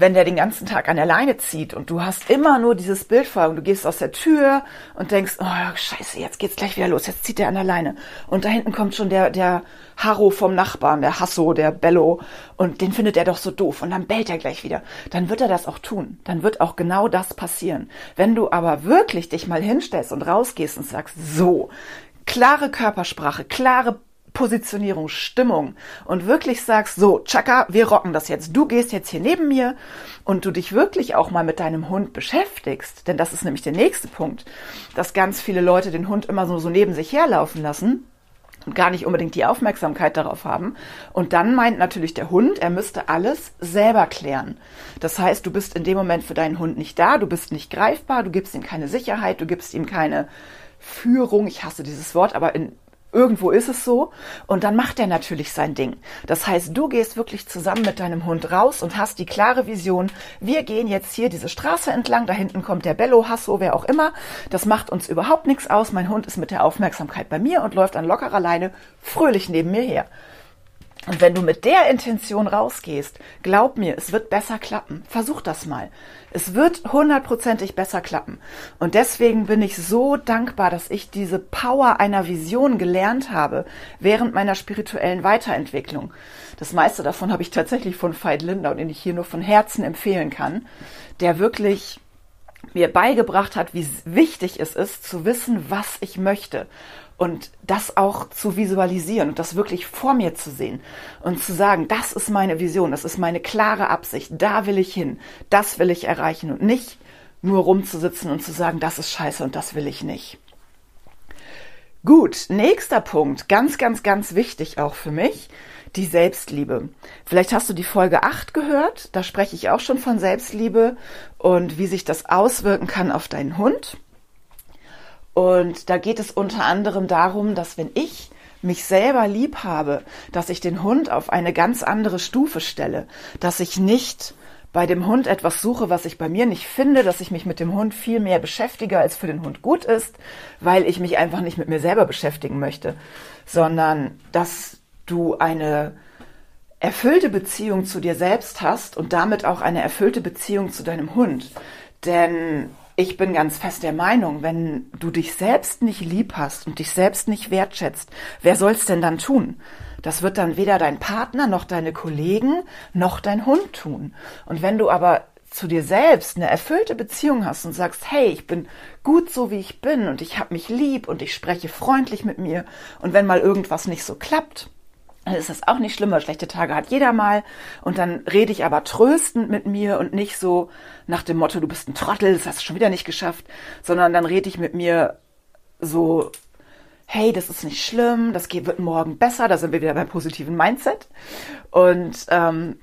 Wenn 0.00 0.14
der 0.14 0.24
den 0.24 0.36
ganzen 0.36 0.66
Tag 0.66 0.88
an 0.88 0.96
der 0.96 1.06
Leine 1.06 1.36
zieht 1.38 1.74
und 1.74 1.90
du 1.90 2.02
hast 2.02 2.30
immer 2.30 2.58
nur 2.58 2.74
dieses 2.74 3.04
Bild 3.04 3.26
vor 3.26 3.48
und 3.48 3.56
du 3.56 3.62
gehst 3.62 3.86
aus 3.86 3.98
der 3.98 4.12
Tür 4.12 4.62
und 4.94 5.10
denkst, 5.10 5.38
oh 5.40 5.74
scheiße, 5.74 6.20
jetzt 6.20 6.38
geht's 6.38 6.56
gleich 6.56 6.76
wieder 6.76 6.88
los, 6.88 7.06
jetzt 7.06 7.24
zieht 7.24 7.38
der 7.38 7.48
an 7.48 7.54
der 7.54 7.64
Leine. 7.64 7.96
Und 8.28 8.44
da 8.44 8.48
hinten 8.48 8.72
kommt 8.72 8.94
schon 8.94 9.08
der, 9.08 9.30
der 9.30 9.62
Harro 9.96 10.30
vom 10.30 10.54
Nachbarn, 10.54 11.00
der 11.00 11.18
Hasso, 11.18 11.52
der 11.52 11.72
Bello 11.72 12.20
und 12.56 12.80
den 12.80 12.92
findet 12.92 13.16
er 13.16 13.24
doch 13.24 13.36
so 13.36 13.50
doof 13.50 13.82
und 13.82 13.90
dann 13.90 14.06
bellt 14.06 14.30
er 14.30 14.38
gleich 14.38 14.62
wieder. 14.62 14.82
Dann 15.10 15.28
wird 15.28 15.40
er 15.40 15.48
das 15.48 15.66
auch 15.66 15.78
tun. 15.78 16.18
Dann 16.24 16.42
wird 16.42 16.60
auch 16.60 16.76
genau 16.76 17.08
das 17.08 17.34
passieren. 17.34 17.90
Wenn 18.14 18.34
du 18.34 18.50
aber 18.52 18.84
wirklich 18.84 19.28
dich 19.28 19.48
mal 19.48 19.60
hinstellst 19.60 20.12
und 20.12 20.22
rausgehst 20.22 20.78
und 20.78 20.86
sagst, 20.86 21.16
so, 21.34 21.70
klare 22.26 22.70
Körpersprache, 22.70 23.44
klare 23.44 23.98
Positionierung, 24.38 25.08
Stimmung 25.08 25.74
und 26.04 26.28
wirklich 26.28 26.62
sagst, 26.62 26.94
so, 26.94 27.18
Chaka, 27.24 27.66
wir 27.68 27.88
rocken 27.88 28.12
das 28.12 28.28
jetzt. 28.28 28.56
Du 28.56 28.66
gehst 28.66 28.92
jetzt 28.92 29.08
hier 29.08 29.18
neben 29.18 29.48
mir 29.48 29.74
und 30.22 30.44
du 30.44 30.52
dich 30.52 30.72
wirklich 30.72 31.16
auch 31.16 31.32
mal 31.32 31.42
mit 31.42 31.58
deinem 31.58 31.88
Hund 31.88 32.12
beschäftigst, 32.12 33.08
denn 33.08 33.16
das 33.16 33.32
ist 33.32 33.44
nämlich 33.44 33.62
der 33.62 33.72
nächste 33.72 34.06
Punkt, 34.06 34.44
dass 34.94 35.12
ganz 35.12 35.40
viele 35.40 35.60
Leute 35.60 35.90
den 35.90 36.06
Hund 36.06 36.26
immer 36.26 36.46
so, 36.46 36.58
so 36.58 36.70
neben 36.70 36.94
sich 36.94 37.12
herlaufen 37.12 37.62
lassen 37.62 38.06
und 38.64 38.76
gar 38.76 38.90
nicht 38.90 39.06
unbedingt 39.06 39.34
die 39.34 39.44
Aufmerksamkeit 39.44 40.16
darauf 40.16 40.44
haben. 40.44 40.76
Und 41.12 41.32
dann 41.32 41.56
meint 41.56 41.76
natürlich 41.76 42.14
der 42.14 42.30
Hund, 42.30 42.60
er 42.60 42.70
müsste 42.70 43.08
alles 43.08 43.54
selber 43.58 44.06
klären. 44.06 44.56
Das 45.00 45.18
heißt, 45.18 45.44
du 45.46 45.50
bist 45.50 45.74
in 45.74 45.82
dem 45.82 45.96
Moment 45.96 46.22
für 46.22 46.34
deinen 46.34 46.60
Hund 46.60 46.78
nicht 46.78 46.96
da, 47.00 47.18
du 47.18 47.26
bist 47.26 47.50
nicht 47.50 47.72
greifbar, 47.72 48.22
du 48.22 48.30
gibst 48.30 48.54
ihm 48.54 48.62
keine 48.62 48.86
Sicherheit, 48.86 49.40
du 49.40 49.46
gibst 49.46 49.74
ihm 49.74 49.86
keine 49.86 50.28
Führung, 50.78 51.48
ich 51.48 51.64
hasse 51.64 51.82
dieses 51.82 52.14
Wort, 52.14 52.36
aber 52.36 52.54
in 52.54 52.70
Irgendwo 53.10 53.50
ist 53.50 53.68
es 53.68 53.84
so. 53.84 54.10
Und 54.46 54.64
dann 54.64 54.76
macht 54.76 55.00
er 55.00 55.06
natürlich 55.06 55.52
sein 55.52 55.74
Ding. 55.74 55.96
Das 56.26 56.46
heißt, 56.46 56.76
du 56.76 56.88
gehst 56.88 57.16
wirklich 57.16 57.48
zusammen 57.48 57.82
mit 57.82 58.00
deinem 58.00 58.26
Hund 58.26 58.52
raus 58.52 58.82
und 58.82 58.96
hast 58.96 59.18
die 59.18 59.26
klare 59.26 59.66
Vision, 59.66 60.12
wir 60.40 60.62
gehen 60.62 60.88
jetzt 60.88 61.14
hier 61.14 61.30
diese 61.30 61.48
Straße 61.48 61.90
entlang, 61.90 62.26
da 62.26 62.34
hinten 62.34 62.62
kommt 62.62 62.84
der 62.84 62.94
Bello, 62.94 63.28
Hasso, 63.28 63.60
wer 63.60 63.74
auch 63.74 63.84
immer. 63.84 64.12
Das 64.50 64.66
macht 64.66 64.90
uns 64.90 65.08
überhaupt 65.08 65.46
nichts 65.46 65.70
aus. 65.70 65.92
Mein 65.92 66.08
Hund 66.08 66.26
ist 66.26 66.36
mit 66.36 66.50
der 66.50 66.64
Aufmerksamkeit 66.64 67.28
bei 67.28 67.38
mir 67.38 67.62
und 67.62 67.74
läuft 67.74 67.96
an 67.96 68.04
lockerer 68.04 68.40
Leine 68.40 68.72
fröhlich 69.02 69.48
neben 69.48 69.70
mir 69.70 69.82
her. 69.82 70.06
Und 71.08 71.22
wenn 71.22 71.34
du 71.34 71.40
mit 71.40 71.64
der 71.64 71.88
Intention 71.88 72.46
rausgehst, 72.46 73.18
glaub 73.42 73.78
mir, 73.78 73.96
es 73.96 74.12
wird 74.12 74.28
besser 74.28 74.58
klappen. 74.58 75.04
Versuch 75.08 75.40
das 75.40 75.64
mal. 75.64 75.88
Es 76.30 76.52
wird 76.52 76.82
hundertprozentig 76.92 77.74
besser 77.74 78.02
klappen. 78.02 78.38
Und 78.78 78.94
deswegen 78.94 79.46
bin 79.46 79.62
ich 79.62 79.76
so 79.76 80.16
dankbar, 80.16 80.70
dass 80.70 80.90
ich 80.90 81.08
diese 81.08 81.38
Power 81.38 81.98
einer 81.98 82.26
Vision 82.28 82.76
gelernt 82.76 83.30
habe 83.30 83.64
während 84.00 84.34
meiner 84.34 84.54
spirituellen 84.54 85.24
Weiterentwicklung. 85.24 86.12
Das 86.58 86.74
meiste 86.74 87.02
davon 87.02 87.32
habe 87.32 87.42
ich 87.42 87.50
tatsächlich 87.50 87.96
von 87.96 88.12
Veit 88.12 88.42
Lindau, 88.42 88.74
den 88.74 88.90
ich 88.90 89.00
hier 89.00 89.14
nur 89.14 89.24
von 89.24 89.40
Herzen 89.40 89.84
empfehlen 89.84 90.28
kann, 90.28 90.66
der 91.20 91.38
wirklich 91.38 92.00
mir 92.74 92.92
beigebracht 92.92 93.56
hat, 93.56 93.72
wie 93.72 93.88
wichtig 94.04 94.60
es 94.60 94.76
ist, 94.76 95.08
zu 95.08 95.24
wissen, 95.24 95.70
was 95.70 95.96
ich 96.00 96.18
möchte 96.18 96.66
und 97.18 97.50
das 97.66 97.96
auch 97.96 98.30
zu 98.30 98.56
visualisieren 98.56 99.28
und 99.28 99.38
das 99.38 99.56
wirklich 99.56 99.86
vor 99.86 100.14
mir 100.14 100.34
zu 100.34 100.50
sehen 100.50 100.80
und 101.20 101.42
zu 101.42 101.52
sagen, 101.52 101.88
das 101.88 102.12
ist 102.12 102.30
meine 102.30 102.60
Vision, 102.60 102.92
das 102.92 103.04
ist 103.04 103.18
meine 103.18 103.40
klare 103.40 103.90
Absicht, 103.90 104.30
da 104.38 104.64
will 104.64 104.78
ich 104.78 104.94
hin, 104.94 105.18
das 105.50 105.78
will 105.78 105.90
ich 105.90 106.04
erreichen 106.04 106.50
und 106.50 106.62
nicht 106.62 106.96
nur 107.42 107.64
rumzusitzen 107.64 108.30
und 108.30 108.42
zu 108.42 108.52
sagen, 108.52 108.80
das 108.80 108.98
ist 108.98 109.10
scheiße 109.10 109.44
und 109.44 109.56
das 109.56 109.74
will 109.74 109.86
ich 109.86 110.02
nicht. 110.02 110.38
Gut, 112.04 112.46
nächster 112.48 113.00
Punkt, 113.00 113.48
ganz, 113.48 113.76
ganz, 113.76 114.04
ganz 114.04 114.34
wichtig 114.34 114.78
auch 114.78 114.94
für 114.94 115.10
mich, 115.10 115.48
die 115.96 116.06
Selbstliebe. 116.06 116.88
Vielleicht 117.24 117.52
hast 117.52 117.68
du 117.68 117.74
die 117.74 117.84
Folge 117.84 118.22
8 118.22 118.54
gehört, 118.54 119.14
da 119.16 119.24
spreche 119.24 119.56
ich 119.56 119.70
auch 119.70 119.80
schon 119.80 119.98
von 119.98 120.20
Selbstliebe 120.20 120.96
und 121.36 121.78
wie 121.78 121.88
sich 121.88 122.04
das 122.04 122.26
auswirken 122.26 122.86
kann 122.86 123.10
auf 123.10 123.26
deinen 123.26 123.58
Hund. 123.58 123.98
Und 125.38 125.88
da 125.88 125.98
geht 125.98 126.18
es 126.18 126.32
unter 126.32 126.64
anderem 126.64 127.06
darum, 127.06 127.54
dass 127.54 127.78
wenn 127.78 127.90
ich 127.94 128.32
mich 128.60 128.84
selber 128.84 129.28
lieb 129.28 129.58
habe, 129.62 130.02
dass 130.32 130.48
ich 130.48 130.58
den 130.58 130.82
Hund 130.82 131.12
auf 131.12 131.30
eine 131.30 131.52
ganz 131.52 131.84
andere 131.84 132.18
Stufe 132.18 132.60
stelle, 132.60 133.06
dass 133.38 133.60
ich 133.60 133.78
nicht 133.78 134.34
bei 134.72 134.84
dem 134.84 135.06
Hund 135.06 135.28
etwas 135.28 135.62
suche, 135.62 135.90
was 135.90 136.06
ich 136.06 136.18
bei 136.18 136.28
mir 136.28 136.44
nicht 136.44 136.66
finde, 136.66 137.04
dass 137.04 137.20
ich 137.20 137.30
mich 137.30 137.46
mit 137.46 137.60
dem 137.60 137.72
Hund 137.72 137.94
viel 137.94 138.18
mehr 138.18 138.40
beschäftige, 138.40 138.98
als 138.98 139.16
für 139.16 139.28
den 139.28 139.42
Hund 139.42 139.62
gut 139.62 139.84
ist, 139.84 140.16
weil 140.58 140.84
ich 140.88 140.98
mich 140.98 141.18
einfach 141.18 141.40
nicht 141.40 141.56
mit 141.56 141.68
mir 141.68 141.78
selber 141.78 142.04
beschäftigen 142.04 142.58
möchte, 142.58 142.96
sondern 143.46 144.18
dass 144.32 144.78
du 145.06 145.38
eine 145.38 145.92
erfüllte 146.80 147.28
Beziehung 147.28 147.84
zu 147.84 148.00
dir 148.00 148.16
selbst 148.16 148.60
hast 148.60 148.96
und 148.96 149.12
damit 149.12 149.44
auch 149.44 149.60
eine 149.60 149.84
erfüllte 149.84 150.20
Beziehung 150.20 150.72
zu 150.72 150.82
deinem 150.82 151.14
Hund. 151.14 151.52
Denn 152.04 152.70
ich 152.98 153.16
bin 153.16 153.32
ganz 153.32 153.58
fest 153.58 153.84
der 153.84 153.92
Meinung, 153.92 154.42
wenn 154.42 154.90
du 154.98 155.12
dich 155.12 155.34
selbst 155.34 155.82
nicht 155.82 156.00
lieb 156.00 156.32
hast 156.34 156.66
und 156.66 156.80
dich 156.80 156.90
selbst 156.90 157.28
nicht 157.28 157.48
wertschätzt, 157.48 158.10
wer 158.42 158.56
soll's 158.56 158.86
denn 158.86 159.00
dann 159.00 159.18
tun? 159.18 159.60
Das 160.02 160.22
wird 160.22 160.36
dann 160.36 160.56
weder 160.56 160.78
dein 160.78 160.98
Partner 160.98 161.46
noch 161.46 161.62
deine 161.62 161.92
Kollegen 161.92 162.64
noch 162.94 163.20
dein 163.20 163.46
Hund 163.46 163.72
tun. 163.72 164.14
Und 164.46 164.62
wenn 164.62 164.78
du 164.78 164.90
aber 164.90 165.28
zu 165.48 165.68
dir 165.68 165.84
selbst 165.84 166.36
eine 166.36 166.50
erfüllte 166.50 166.96
Beziehung 166.96 167.46
hast 167.46 167.64
und 167.66 167.72
sagst, 167.72 168.10
hey, 168.10 168.26
ich 168.26 168.48
bin 168.48 168.66
gut 169.04 169.30
so 169.30 169.52
wie 169.52 169.60
ich 169.60 169.80
bin 169.80 170.08
und 170.08 170.20
ich 170.20 170.40
habe 170.40 170.52
mich 170.52 170.68
lieb 170.68 171.06
und 171.06 171.22
ich 171.22 171.32
spreche 171.32 171.68
freundlich 171.68 172.24
mit 172.24 172.38
mir 172.38 172.64
und 173.00 173.12
wenn 173.12 173.26
mal 173.26 173.38
irgendwas 173.38 173.86
nicht 173.86 174.02
so 174.02 174.16
klappt, 174.16 174.70
dann 175.28 175.38
ist 175.38 175.50
das 175.50 175.66
auch 175.66 175.78
nicht 175.78 175.94
schlimmer. 175.94 176.20
Schlechte 176.20 176.48
Tage 176.48 176.74
hat 176.74 176.88
jeder 176.88 177.12
mal. 177.12 177.42
Und 177.82 177.98
dann 177.98 178.24
rede 178.30 178.52
ich 178.52 178.64
aber 178.64 178.84
tröstend 178.84 179.50
mit 179.50 179.66
mir 179.66 179.98
und 179.98 180.12
nicht 180.12 180.38
so 180.38 180.70
nach 181.06 181.22
dem 181.22 181.36
Motto, 181.36 181.60
du 181.60 181.68
bist 181.68 181.88
ein 181.88 181.94
Trottel, 181.94 182.34
das 182.34 182.46
hast 182.46 182.60
du 182.60 182.64
schon 182.64 182.76
wieder 182.76 182.90
nicht 182.90 183.04
geschafft, 183.04 183.46
sondern 183.82 184.12
dann 184.12 184.24
rede 184.24 184.48
ich 184.48 184.58
mit 184.58 184.74
mir 184.74 185.18
so, 185.80 186.32
hey, 187.06 187.32
das 187.32 187.48
ist 187.48 187.64
nicht 187.64 187.84
schlimm, 187.84 188.32
das 188.32 188.52
wird 188.52 188.78
morgen 188.78 189.18
besser, 189.18 189.48
da 189.48 189.56
sind 189.56 189.72
wir 189.72 189.80
wieder 189.80 189.94
beim 189.94 190.08
positiven 190.08 190.56
Mindset. 190.56 191.08
Und 191.70 192.26
ähm, 192.28 192.78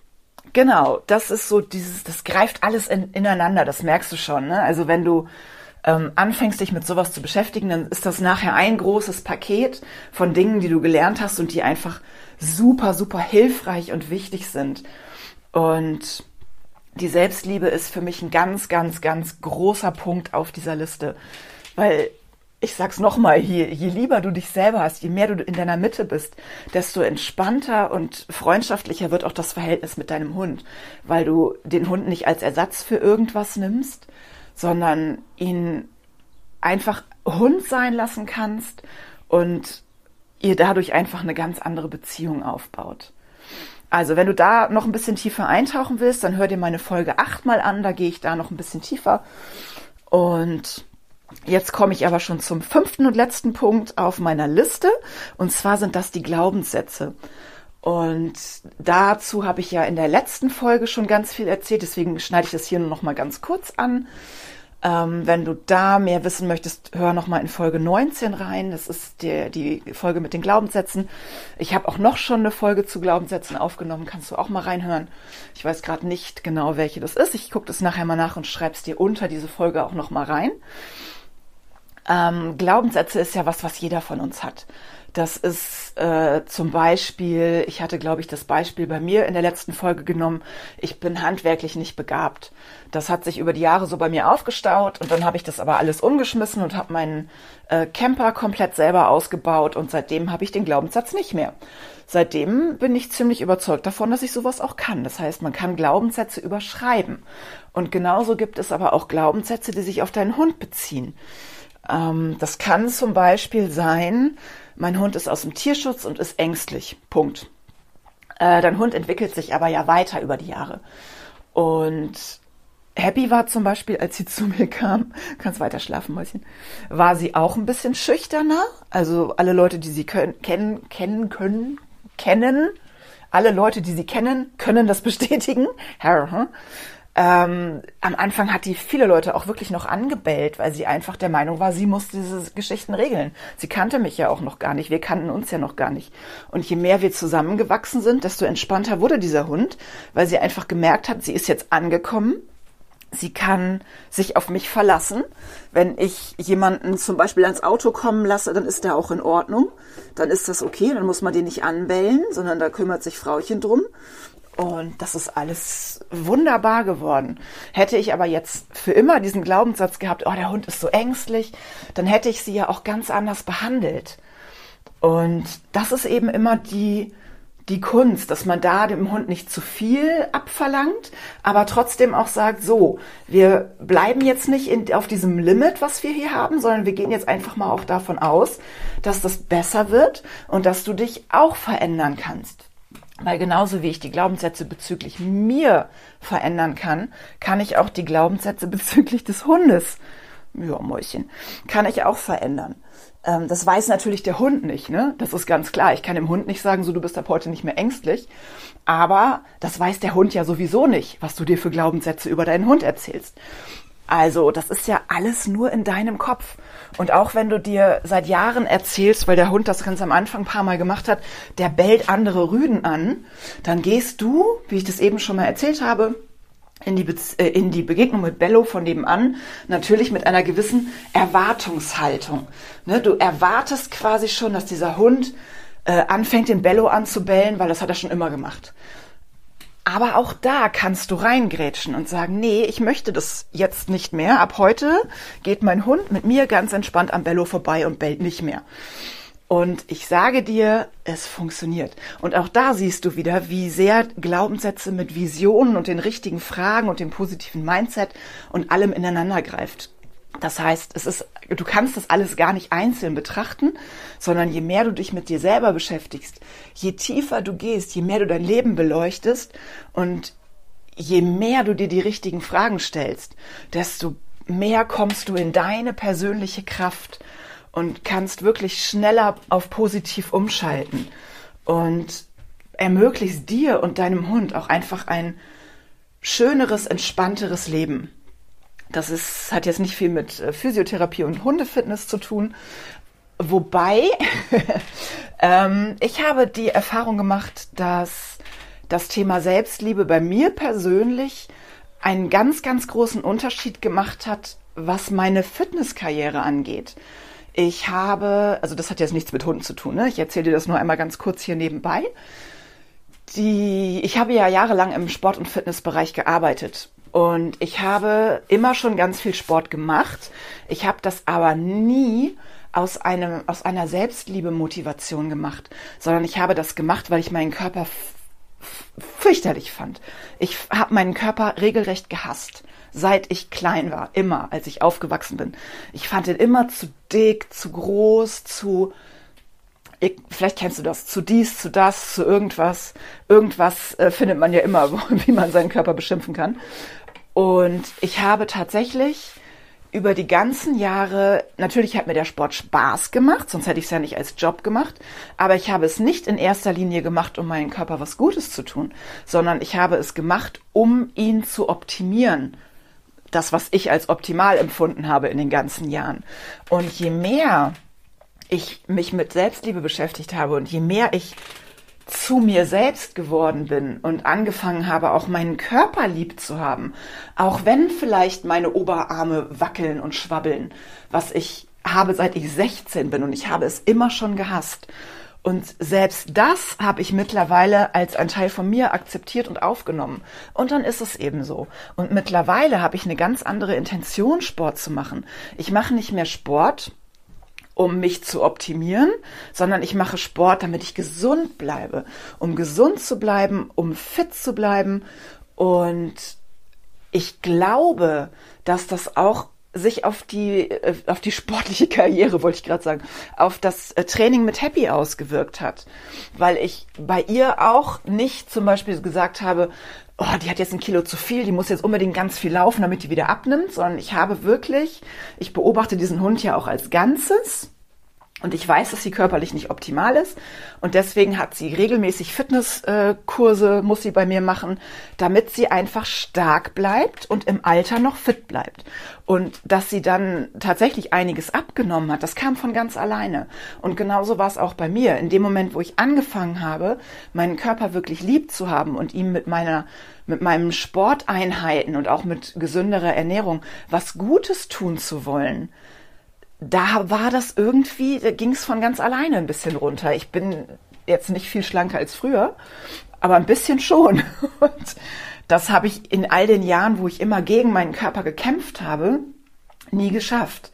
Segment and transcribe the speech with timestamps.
[0.53, 4.47] genau, das ist so dieses, das greift alles in, ineinander, das merkst du schon.
[4.47, 4.60] Ne?
[4.62, 5.27] Also wenn du
[5.86, 9.81] ähm, anfängst, dich mit sowas zu beschäftigen, dann ist das nachher ein großes Paket
[10.12, 12.01] von Dingen, die du gelernt hast und die einfach
[12.39, 14.84] super, super hilfreich und wichtig sind.
[15.52, 16.24] Und
[16.95, 21.15] die Selbstliebe ist für mich ein ganz, ganz, ganz großer Punkt auf dieser Liste.
[21.76, 22.10] Weil
[22.62, 25.78] ich sag's nochmal, je, je lieber du dich selber hast, je mehr du in deiner
[25.78, 26.36] Mitte bist,
[26.74, 30.63] desto entspannter und freundschaftlicher wird auch das Verhältnis mit deinem Hund,
[31.04, 34.08] weil du den Hund nicht als Ersatz für irgendwas nimmst,
[34.56, 35.89] sondern ihn
[36.62, 38.82] einfach Hund sein lassen kannst
[39.28, 39.84] und
[40.45, 43.12] ihr dadurch einfach eine ganz andere Beziehung aufbaut.
[43.89, 47.17] Also, wenn du da noch ein bisschen tiefer eintauchen willst, dann hör dir meine Folge
[47.17, 49.23] 8 mal an, da gehe ich da noch ein bisschen tiefer.
[50.10, 50.86] Und
[51.45, 54.89] jetzt komme ich aber schon zum fünften und letzten Punkt auf meiner Liste.
[55.38, 57.15] Und zwar sind das die Glaubenssätze.
[57.81, 58.34] Und
[58.79, 62.51] dazu habe ich ja in der letzten Folge schon ganz viel erzählt, deswegen schneide ich
[62.51, 64.08] das hier nur noch mal ganz kurz an.
[64.81, 68.71] Ähm, wenn du da mehr wissen möchtest, hör noch mal in Folge 19 rein.
[68.71, 71.09] Das ist die, die Folge mit den Glaubenssätzen.
[71.57, 74.05] Ich habe auch noch schon eine Folge zu Glaubenssätzen aufgenommen.
[74.05, 75.07] Kannst du auch mal reinhören.
[75.55, 77.33] Ich weiß gerade nicht genau, welche das ist.
[77.33, 80.11] Ich gucke das nachher mal nach und schreibe es dir unter diese Folge auch noch
[80.11, 80.51] mal rein.
[82.07, 84.67] Ähm, Glaubenssätze ist ja was, was jeder von uns hat.
[85.15, 89.41] Das ist äh, zum Beispiel, ich hatte, glaube ich, das Beispiel bei mir in der
[89.41, 90.43] letzten Folge genommen,
[90.78, 92.51] ich bin handwerklich nicht begabt.
[92.91, 95.62] Das hat sich über die Jahre so bei mir aufgestaut und dann habe ich das
[95.62, 97.30] aber alles umgeschmissen und habe meinen
[97.69, 101.54] äh, Camper komplett selber ausgebaut und seitdem habe ich den Glaubenssatz nicht mehr.
[102.06, 105.06] Seitdem bin ich ziemlich überzeugt davon, dass ich sowas auch kann.
[105.06, 107.23] Das heißt, man kann Glaubenssätze überschreiben.
[107.71, 111.15] Und genauso gibt es aber auch Glaubenssätze, die sich auf deinen Hund beziehen.
[111.89, 114.38] Ähm, das kann zum Beispiel sein,
[114.75, 116.97] mein Hund ist aus dem Tierschutz und ist ängstlich.
[117.09, 117.49] Punkt.
[118.39, 120.81] Äh, dein Hund entwickelt sich aber ja weiter über die Jahre.
[121.53, 122.39] Und
[122.97, 126.45] Happy war zum Beispiel, als sie zu mir kam, kannst weiter schlafen, Mäuschen,
[126.89, 128.63] war sie auch ein bisschen schüchterner.
[128.89, 131.79] Also alle Leute, die sie können, kennen, kennen können,
[132.17, 132.69] kennen,
[133.31, 135.67] alle Leute, die sie kennen, können das bestätigen.
[135.97, 136.49] Herr,
[137.15, 141.30] ähm, am Anfang hat die viele Leute auch wirklich noch angebellt, weil sie einfach der
[141.30, 143.32] Meinung war, sie muss diese Geschichten regeln.
[143.56, 146.13] Sie kannte mich ja auch noch gar nicht, wir kannten uns ja noch gar nicht.
[146.51, 149.78] Und je mehr wir zusammengewachsen sind, desto entspannter wurde dieser Hund,
[150.13, 152.41] weil sie einfach gemerkt hat, sie ist jetzt angekommen,
[153.12, 155.23] Sie kann sich auf mich verlassen.
[155.71, 159.71] Wenn ich jemanden zum Beispiel ans Auto kommen lasse, dann ist der auch in Ordnung.
[160.15, 160.91] Dann ist das okay.
[160.93, 163.84] Dann muss man den nicht anbellen, sondern da kümmert sich Frauchen drum.
[164.57, 167.39] Und das ist alles wunderbar geworden.
[167.73, 171.51] Hätte ich aber jetzt für immer diesen Glaubenssatz gehabt, oh, der Hund ist so ängstlich,
[171.93, 174.17] dann hätte ich sie ja auch ganz anders behandelt.
[175.01, 177.13] Und das ist eben immer die,
[177.67, 181.11] die Kunst, dass man da dem Hund nicht zu viel abverlangt,
[181.43, 186.11] aber trotzdem auch sagt, so, wir bleiben jetzt nicht in, auf diesem Limit, was wir
[186.11, 188.59] hier haben, sondern wir gehen jetzt einfach mal auch davon aus,
[189.01, 192.64] dass das besser wird und dass du dich auch verändern kannst.
[193.21, 195.88] Weil genauso wie ich die Glaubenssätze bezüglich mir
[196.19, 199.97] verändern kann, kann ich auch die Glaubenssätze bezüglich des Hundes,
[200.54, 201.30] ja, Mäuschen,
[201.67, 202.75] kann ich auch verändern.
[203.23, 205.15] Ähm, das weiß natürlich der Hund nicht, ne?
[205.17, 205.93] Das ist ganz klar.
[205.93, 208.28] Ich kann dem Hund nicht sagen, so du bist ab heute nicht mehr ängstlich.
[208.86, 212.67] Aber das weiß der Hund ja sowieso nicht, was du dir für Glaubenssätze über deinen
[212.67, 213.39] Hund erzählst.
[214.07, 216.57] Also, das ist ja alles nur in deinem Kopf.
[216.97, 220.41] Und auch wenn du dir seit Jahren erzählst, weil der Hund das ganz am Anfang
[220.41, 221.19] ein paar Mal gemacht hat,
[221.57, 223.25] der bellt andere Rüden an,
[223.63, 226.15] dann gehst du, wie ich das eben schon mal erzählt habe,
[226.83, 229.37] in die, Be äh, in die Begegnung mit Bello von nebenan
[229.67, 232.47] natürlich mit einer gewissen Erwartungshaltung.
[232.85, 235.33] Ne, du erwartest quasi schon, dass dieser Hund
[235.85, 238.73] äh, anfängt, den Bello anzubellen, weil das hat er schon immer gemacht.
[239.88, 244.39] Aber auch da kannst du reingrätschen und sagen, nee, ich möchte das jetzt nicht mehr.
[244.39, 244.91] Ab heute
[245.43, 248.63] geht mein Hund mit mir ganz entspannt am Bello vorbei und bellt nicht mehr.
[249.48, 251.95] Und ich sage dir, es funktioniert.
[252.19, 256.89] Und auch da siehst du wieder, wie sehr Glaubenssätze mit Visionen und den richtigen Fragen
[256.89, 258.10] und dem positiven Mindset
[258.52, 259.91] und allem ineinander greift.
[260.39, 263.73] Das heißt, es ist, du kannst das alles gar nicht einzeln betrachten,
[264.19, 266.39] sondern je mehr du dich mit dir selber beschäftigst,
[266.73, 269.53] je tiefer du gehst, je mehr du dein Leben beleuchtest
[269.93, 270.34] und
[270.95, 273.36] je mehr du dir die richtigen Fragen stellst,
[273.73, 274.15] desto
[274.47, 277.19] mehr kommst du in deine persönliche Kraft
[277.71, 281.08] und kannst wirklich schneller auf positiv umschalten
[281.65, 282.25] und
[282.73, 285.38] ermöglichst dir und deinem Hund auch einfach ein
[286.21, 288.12] schöneres, entspannteres Leben.
[288.91, 292.56] Das ist, hat jetzt nicht viel mit äh, Physiotherapie und Hundefitness zu tun.
[293.38, 294.04] Wobei,
[295.39, 298.38] ähm, ich habe die Erfahrung gemacht, dass
[298.88, 301.48] das Thema Selbstliebe bei mir persönlich
[302.02, 306.95] einen ganz, ganz großen Unterschied gemacht hat, was meine Fitnesskarriere angeht.
[307.54, 310.08] Ich habe, also das hat jetzt nichts mit Hunden zu tun, ne?
[310.08, 312.04] ich erzähle dir das nur einmal ganz kurz hier nebenbei.
[313.36, 318.97] Die, ich habe ja jahrelang im Sport- und Fitnessbereich gearbeitet und ich habe immer schon
[318.97, 320.32] ganz viel Sport gemacht.
[320.67, 322.38] Ich habe das aber nie
[322.73, 327.88] aus einem, aus einer Selbstliebe-Motivation gemacht, sondern ich habe das gemacht, weil ich meinen Körper
[329.17, 330.01] fürchterlich fand.
[330.39, 335.54] Ich habe meinen Körper regelrecht gehasst seit ich klein war, immer, als ich aufgewachsen bin.
[335.91, 338.93] Ich fand ihn immer zu dick, zu groß, zu,
[339.99, 342.93] ich, vielleicht kennst du das, zu dies, zu das, zu irgendwas.
[343.28, 346.58] Irgendwas äh, findet man ja immer, wie man seinen Körper beschimpfen kann.
[347.36, 349.34] Und ich habe tatsächlich
[349.91, 353.91] über die ganzen Jahre, natürlich hat mir der Sport Spaß gemacht, sonst hätte ich es
[353.91, 354.95] ja nicht als Job gemacht,
[355.36, 358.63] aber ich habe es nicht in erster Linie gemacht, um meinem Körper was Gutes zu
[358.63, 358.93] tun,
[359.26, 362.56] sondern ich habe es gemacht, um ihn zu optimieren,
[363.32, 366.24] das, was ich als optimal empfunden habe in den ganzen Jahren.
[366.69, 367.74] Und je mehr
[368.48, 371.36] ich mich mit Selbstliebe beschäftigt habe und je mehr ich
[372.05, 376.93] zu mir selbst geworden bin und angefangen habe, auch meinen Körper lieb zu haben,
[377.35, 380.73] auch wenn vielleicht meine Oberarme wackeln und schwabbeln,
[381.09, 384.87] was ich habe seit ich 16 bin und ich habe es immer schon gehasst.
[385.43, 390.23] Und selbst das habe ich mittlerweile als ein Teil von mir akzeptiert und aufgenommen.
[390.55, 391.67] Und dann ist es eben so.
[391.95, 395.27] Und mittlerweile habe ich eine ganz andere Intention, Sport zu machen.
[395.55, 396.93] Ich mache nicht mehr Sport,
[397.75, 399.11] um mich zu optimieren,
[399.53, 402.05] sondern ich mache Sport, damit ich gesund bleibe.
[402.39, 405.03] Um gesund zu bleiben, um fit zu bleiben.
[405.55, 406.15] Und
[407.11, 408.29] ich glaube,
[408.63, 413.03] dass das auch sich auf die, äh, auf die sportliche Karriere, wollte ich gerade sagen,
[413.38, 415.85] auf das äh, Training mit Happy ausgewirkt hat.
[416.38, 419.69] Weil ich bei ihr auch nicht zum Beispiel gesagt habe,
[420.17, 422.81] oh, die hat jetzt ein Kilo zu viel, die muss jetzt unbedingt ganz viel laufen,
[422.81, 425.01] damit die wieder abnimmt, sondern ich habe wirklich,
[425.38, 427.74] ich beobachte diesen Hund ja auch als Ganzes
[428.45, 430.38] und ich weiß, dass sie körperlich nicht optimal ist.
[430.79, 434.79] Und deswegen hat sie regelmäßig Fitnesskurse, muss sie bei mir machen,
[435.17, 438.86] damit sie einfach stark bleibt und im Alter noch fit bleibt.
[439.25, 443.47] Und dass sie dann tatsächlich einiges abgenommen hat, das kam von ganz alleine.
[443.81, 445.17] Und genauso war es auch bei mir.
[445.17, 446.99] In dem Moment, wo ich angefangen habe,
[447.34, 449.86] meinen Körper wirklich lieb zu haben und ihm mit meiner
[450.27, 455.69] mit meinem Sporteinheiten und auch mit gesünderer Ernährung was Gutes tun zu wollen,
[456.69, 460.13] da war das irgendwie, da ging es von ganz alleine ein bisschen runter.
[460.15, 460.65] Ich bin
[461.06, 462.56] jetzt nicht viel schlanker als früher,
[463.19, 464.23] aber ein bisschen schon.
[464.60, 464.95] Und
[465.47, 469.19] das habe ich in all den Jahren, wo ich immer gegen meinen Körper gekämpft habe,
[469.91, 470.71] nie geschafft.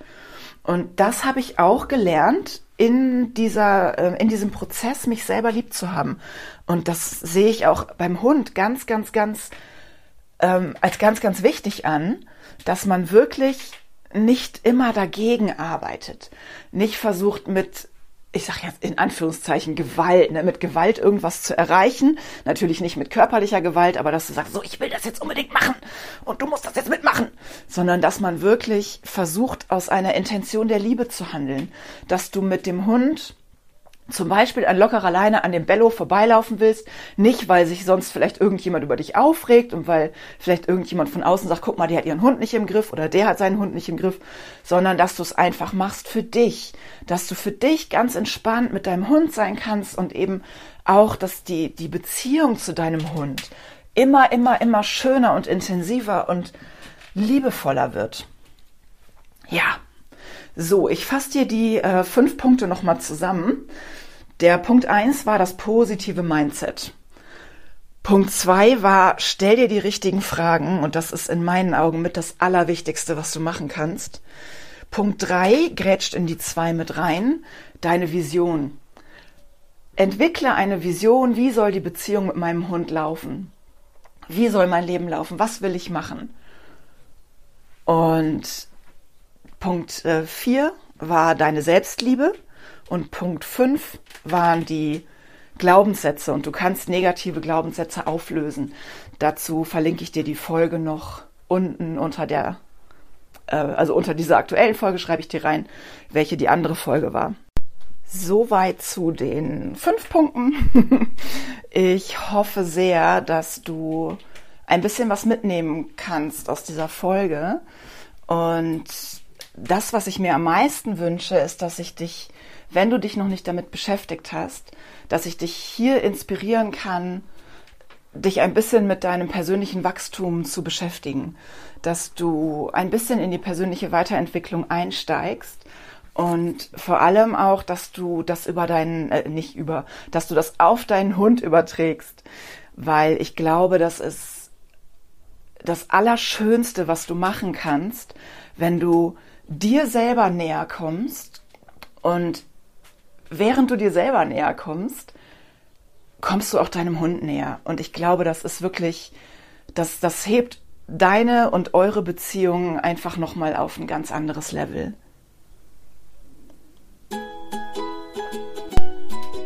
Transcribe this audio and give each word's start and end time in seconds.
Und 0.64 1.00
das 1.00 1.26
habe 1.26 1.40
ich 1.40 1.60
auch 1.60 1.88
gelernt 1.88 2.62
in 2.78 3.34
dieser, 3.34 3.98
äh, 3.98 4.22
in 4.22 4.30
diesem 4.30 4.52
Prozess, 4.52 5.08
mich 5.08 5.26
selber 5.26 5.52
lieb 5.52 5.74
zu 5.74 5.92
haben. 5.92 6.20
Und 6.66 6.88
das 6.88 7.20
sehe 7.20 7.50
ich 7.50 7.68
auch 7.68 7.86
beim 7.98 8.22
Hund 8.22 8.56
ganz, 8.56 8.86
ganz, 8.86 9.12
ganz 9.12 9.50
ähm, 10.40 10.76
als 10.82 10.98
ganz, 11.00 11.20
ganz 11.20 11.44
wichtig 11.44 11.86
an, 11.86 12.26
dass 12.66 12.86
man 12.86 13.12
wirklich 13.12 13.72
nicht 14.14 14.62
immer 14.64 14.94
dagegen 14.94 15.52
arbeitet, 15.58 16.32
nicht 16.72 16.98
versucht 16.98 17.48
mit 17.48 17.90
ich 18.34 18.46
sage 18.46 18.60
jetzt 18.64 18.82
in 18.84 18.98
Anführungszeichen 18.98 19.76
Gewalt, 19.76 20.32
ne, 20.32 20.42
mit 20.44 20.62
Gewalt 20.62 20.98
irgendwas 20.98 21.44
zu 21.44 21.58
erreichen. 21.58 22.18
Natürlich 22.46 22.80
nicht 22.80 22.96
mit 22.96 23.10
körperlicher 23.10 23.60
Gewalt, 23.60 23.98
aber 23.98 24.12
dass 24.12 24.28
du 24.28 24.34
sagst, 24.34 24.54
so, 24.54 24.64
ich 24.64 24.80
will 24.80 24.90
das 24.90 25.04
jetzt 25.04 25.22
unbedingt 25.22 25.54
machen 25.54 25.76
und 26.24 26.42
du 26.42 26.48
musst 26.48 26.66
das 26.66 26.76
jetzt 26.76 26.90
mitmachen. 26.90 27.28
Sondern 27.68 28.00
dass 28.00 28.22
man 28.22 28.42
wirklich 28.42 29.02
versucht, 29.04 29.66
aus 29.70 29.90
einer 29.90 30.14
Intention 30.14 30.70
der 30.70 30.80
Liebe 30.80 31.10
zu 31.10 31.34
handeln. 31.34 31.72
Dass 32.08 32.32
du 32.32 32.42
mit 32.42 32.66
dem 32.66 32.86
Hund 32.86 33.36
zum 34.10 34.30
Beispiel 34.30 34.66
an 34.66 34.78
lockerer 34.78 35.12
Leine 35.12 35.44
an 35.44 35.52
dem 35.52 35.66
Bello 35.66 35.90
vorbeilaufen 35.90 36.60
willst, 36.60 36.88
nicht 37.18 37.48
weil 37.48 37.66
sich 37.66 37.86
sonst 37.86 38.12
vielleicht 38.12 38.42
irgendjemand 38.42 38.84
über 38.84 38.96
dich 38.96 39.16
aufregt 39.16 39.74
und 39.74 39.88
weil 39.88 40.12
vielleicht 40.40 40.68
irgendjemand 40.68 41.10
von 41.10 41.24
außen 41.24 41.48
sagt, 41.48 41.62
guck 41.62 41.78
mal, 41.78 41.88
die 41.88 41.98
hat 41.98 42.06
ihren 42.06 42.22
Hund 42.22 42.40
nicht 42.40 42.54
im 42.54 42.66
Griff 42.66 42.92
oder 42.92 43.10
der 43.10 43.28
hat 43.28 43.38
seinen 43.38 43.58
Hund 43.58 43.74
nicht 43.74 43.90
im 43.90 43.98
Griff, 43.98 44.20
sondern 44.64 44.98
dass 44.98 45.16
du 45.16 45.24
es 45.24 45.34
einfach 45.34 45.74
machst 45.74 46.08
für 46.08 46.24
dich, 46.24 46.74
dass 47.06 47.28
du 47.28 47.36
für 47.36 47.52
dich 47.52 47.90
ganz 47.90 48.16
entspannt 48.16 48.74
mit 48.74 48.86
deinem 48.86 49.08
Hund 49.08 49.34
sein 49.34 49.56
kannst 49.56 49.98
und 49.98 50.14
eben 50.14 50.44
auch, 50.84 51.16
dass 51.16 51.44
die, 51.44 51.74
die 51.74 51.88
Beziehung 51.88 52.58
zu 52.58 52.74
deinem 52.74 53.14
Hund 53.14 53.50
immer, 53.94 54.32
immer, 54.32 54.62
immer 54.62 54.84
schöner 54.84 55.34
und 55.34 55.48
intensiver 55.48 56.30
und 56.30 56.54
liebevoller 57.14 57.94
wird. 57.94 58.28
Ja, 59.50 59.80
so, 60.56 60.90
ich 60.90 61.06
fasse 61.06 61.32
dir 61.32 61.46
die 61.46 61.78
äh, 61.78 62.04
fünf 62.04 62.38
Punkte 62.38 62.68
nochmal 62.68 63.00
zusammen. 63.00 63.68
Der 64.40 64.58
Punkt 64.58 64.86
eins 64.86 65.26
war 65.26 65.38
das 65.38 65.56
positive 65.56 66.24
Mindset. 66.24 66.94
Punkt 68.04 68.32
zwei 68.32 68.82
war, 68.82 69.16
stell 69.20 69.56
dir 69.56 69.68
die 69.68 69.80
richtigen 69.80 70.22
Fragen 70.22 70.84
und 70.84 70.96
das 70.96 71.12
ist 71.12 71.30
in 71.30 71.44
meinen 71.44 71.76
Augen 71.76 72.02
mit 72.02 72.18
das 72.18 72.36
Allerwichtigste, 72.40 73.16
was 73.16 73.32
du 73.32 73.40
machen 73.40 73.68
kannst. 73.68 74.22
Punkt 74.90 75.22
drei 75.22 75.72
grätscht 75.76 76.16
in 76.16 76.26
die 76.26 76.38
zwei 76.38 76.74
mit 76.74 76.98
rein, 76.98 77.46
deine 77.80 78.12
Vision. 78.12 78.78
Entwickle 79.96 80.54
eine 80.54 80.84
Vision, 80.84 81.36
wie 81.36 81.52
soll 81.52 81.72
die 81.72 81.80
Beziehung 81.80 82.28
mit 82.28 82.36
meinem 82.36 82.70
Hund 82.70 82.90
laufen? 82.90 83.52
Wie 84.28 84.48
soll 84.48 84.68
mein 84.68 84.86
Leben 84.86 85.08
laufen? 85.08 85.38
Was 85.38 85.62
will 85.62 85.76
ich 85.76 85.90
machen? 85.90 86.34
Und 87.86 88.68
Punkt 89.62 90.04
4 90.26 90.68
äh, 90.68 90.72
war 91.00 91.36
deine 91.36 91.62
Selbstliebe 91.62 92.34
und 92.90 93.12
Punkt 93.12 93.46
5 93.46 94.00
waren 94.24 94.66
die 94.66 95.06
Glaubenssätze 95.60 96.34
und 96.34 96.48
du 96.48 96.52
kannst 96.52 96.90
negative 96.90 97.40
Glaubenssätze 97.42 98.08
auflösen. 98.08 98.74
Dazu 99.20 99.64
verlinke 99.64 100.04
ich 100.04 100.12
dir 100.12 100.24
die 100.24 100.36
Folge 100.36 100.80
noch 100.80 101.22
unten 101.48 102.00
unter 102.00 102.26
der, 102.26 102.58
äh, 103.46 103.56
also 103.56 103.94
unter 103.94 104.16
dieser 104.16 104.38
aktuellen 104.38 104.74
Folge 104.74 104.98
schreibe 104.98 105.22
ich 105.22 105.28
dir 105.28 105.44
rein, 105.44 105.68
welche 106.10 106.38
die 106.38 106.50
andere 106.50 106.76
Folge 106.76 107.14
war. 107.14 107.36
Soweit 108.04 108.82
zu 108.82 109.12
den 109.12 109.76
fünf 109.76 110.10
Punkten. 110.10 111.12
Ich 111.74 112.34
hoffe 112.34 112.66
sehr, 112.66 113.22
dass 113.22 113.62
du 113.62 114.18
ein 114.68 114.82
bisschen 114.82 115.08
was 115.08 115.26
mitnehmen 115.26 115.96
kannst 115.96 116.50
aus 116.50 116.66
dieser 116.66 116.90
Folge 116.90 117.62
und 118.28 119.21
das, 119.54 119.94
was 119.94 120.08
ich 120.08 120.20
mir 120.20 120.36
am 120.36 120.44
meisten 120.44 120.98
wünsche, 120.98 121.36
ist, 121.38 121.62
dass 121.62 121.80
ich 121.80 121.96
dich, 121.96 122.30
wenn 122.70 122.90
du 122.90 123.00
dich 123.00 123.18
noch 123.18 123.28
nicht 123.28 123.48
damit 123.48 123.72
beschäftigt 123.72 124.32
hast, 124.32 124.72
dass 125.10 125.26
ich 125.26 125.38
dich 125.38 125.56
hier 125.56 126.02
inspirieren 126.02 126.72
kann, 126.72 127.24
dich 128.14 128.42
ein 128.42 128.54
bisschen 128.54 128.88
mit 128.88 129.04
deinem 129.04 129.30
persönlichen 129.30 129.84
Wachstum 129.84 130.46
zu 130.46 130.64
beschäftigen, 130.64 131.36
dass 131.82 132.14
du 132.14 132.70
ein 132.74 132.90
bisschen 132.90 133.20
in 133.20 133.32
die 133.32 133.38
persönliche 133.38 133.92
Weiterentwicklung 133.92 134.70
einsteigst 134.70 135.66
und 136.14 136.70
vor 136.76 137.00
allem 137.02 137.36
auch, 137.36 137.64
dass 137.64 137.92
du 137.92 138.22
das 138.24 138.48
über 138.48 138.68
deinen, 138.68 139.12
äh, 139.12 139.30
nicht 139.30 139.56
über, 139.56 139.86
dass 140.12 140.28
du 140.28 140.36
das 140.36 140.60
auf 140.60 140.86
deinen 140.86 141.16
Hund 141.16 141.42
überträgst, 141.42 142.24
weil 142.76 143.22
ich 143.22 143.36
glaube, 143.36 143.80
das 143.80 144.00
ist 144.00 144.52
das 145.64 145.90
Allerschönste, 145.90 146.88
was 146.88 147.06
du 147.06 147.16
machen 147.16 147.54
kannst, 147.54 148.14
wenn 148.58 148.80
du 148.80 149.18
dir 149.52 149.86
selber 149.88 150.30
näher 150.30 150.66
kommst 150.66 151.44
und 152.02 152.44
während 153.30 153.70
du 153.70 153.76
dir 153.76 153.92
selber 153.92 154.24
näher 154.26 154.54
kommst, 154.54 155.14
kommst 156.22 156.54
du 156.54 156.60
auch 156.60 156.70
deinem 156.70 157.00
Hund 157.00 157.24
näher. 157.24 157.60
Und 157.64 157.80
ich 157.80 157.92
glaube, 157.94 158.24
das 158.24 158.44
ist 158.44 158.62
wirklich, 158.62 159.12
das, 159.74 160.00
das 160.00 160.26
hebt 160.26 160.62
deine 160.88 161.52
und 161.52 161.74
eure 161.74 162.02
Beziehung 162.02 162.80
einfach 162.80 163.18
nochmal 163.18 163.56
auf 163.56 163.78
ein 163.78 163.88
ganz 163.88 164.12
anderes 164.12 164.52
Level. 164.52 164.94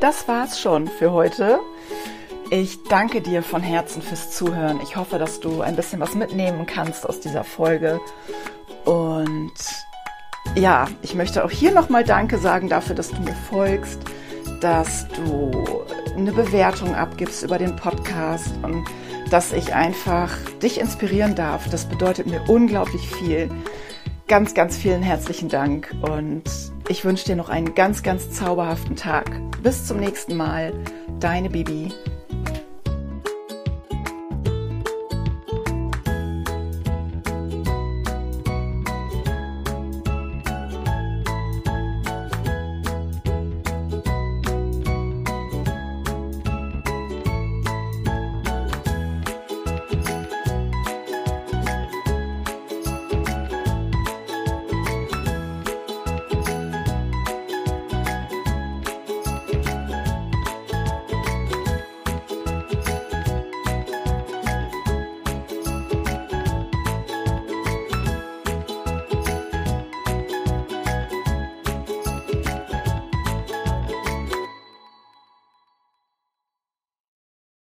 Das 0.02 0.28
war's 0.28 0.60
schon 0.60 0.88
für 0.88 1.12
heute. 1.14 1.60
Ich 2.52 2.84
danke 2.84 3.22
dir 3.22 3.42
von 3.42 3.64
Herzen 3.64 4.04
fürs 4.04 4.32
Zuhören. 4.32 4.80
Ich 4.84 4.98
hoffe, 4.98 5.18
dass 5.18 5.40
du 5.40 5.62
ein 5.62 5.76
bisschen 5.76 6.00
was 6.00 6.14
mitnehmen 6.14 6.68
kannst 6.68 7.10
aus 7.10 7.20
dieser 7.20 7.44
Folge. 7.44 8.00
Und 8.84 9.54
ja, 10.56 10.88
ich 11.02 11.16
möchte 11.16 11.44
auch 11.44 11.52
hier 11.52 11.74
nochmal 11.74 12.04
Danke 12.04 12.38
sagen 12.38 12.70
dafür, 12.70 12.96
dass 12.96 13.10
du 13.10 13.22
mir 13.22 13.36
folgst, 13.50 14.00
dass 14.62 15.08
du 15.10 15.52
eine 16.16 16.32
Bewertung 16.32 16.96
abgibst 16.96 17.44
über 17.44 17.58
den 17.58 17.76
Podcast 17.76 18.54
und 18.64 18.86
dass 19.30 19.52
ich 19.52 19.74
einfach 19.74 20.32
dich 20.62 20.80
inspirieren 20.80 21.36
darf. 21.36 21.70
Das 21.70 21.86
bedeutet 21.86 22.28
mir 22.28 22.42
unglaublich 22.48 23.10
viel. 23.10 23.50
Ganz, 24.28 24.54
ganz 24.54 24.78
vielen 24.78 25.04
herzlichen 25.04 25.50
Dank 25.50 25.94
und 26.02 26.44
ich 26.88 27.06
wünsche 27.06 27.26
dir 27.26 27.36
noch 27.36 27.50
einen 27.50 27.76
ganz, 27.76 28.02
ganz 28.02 28.32
zauberhaften 28.32 28.96
Tag. 28.96 29.30
Bis 29.62 29.86
zum 29.86 30.00
nächsten 30.00 30.36
Mal. 30.36 30.74
Deine 31.20 31.50
Bibi. 31.50 31.92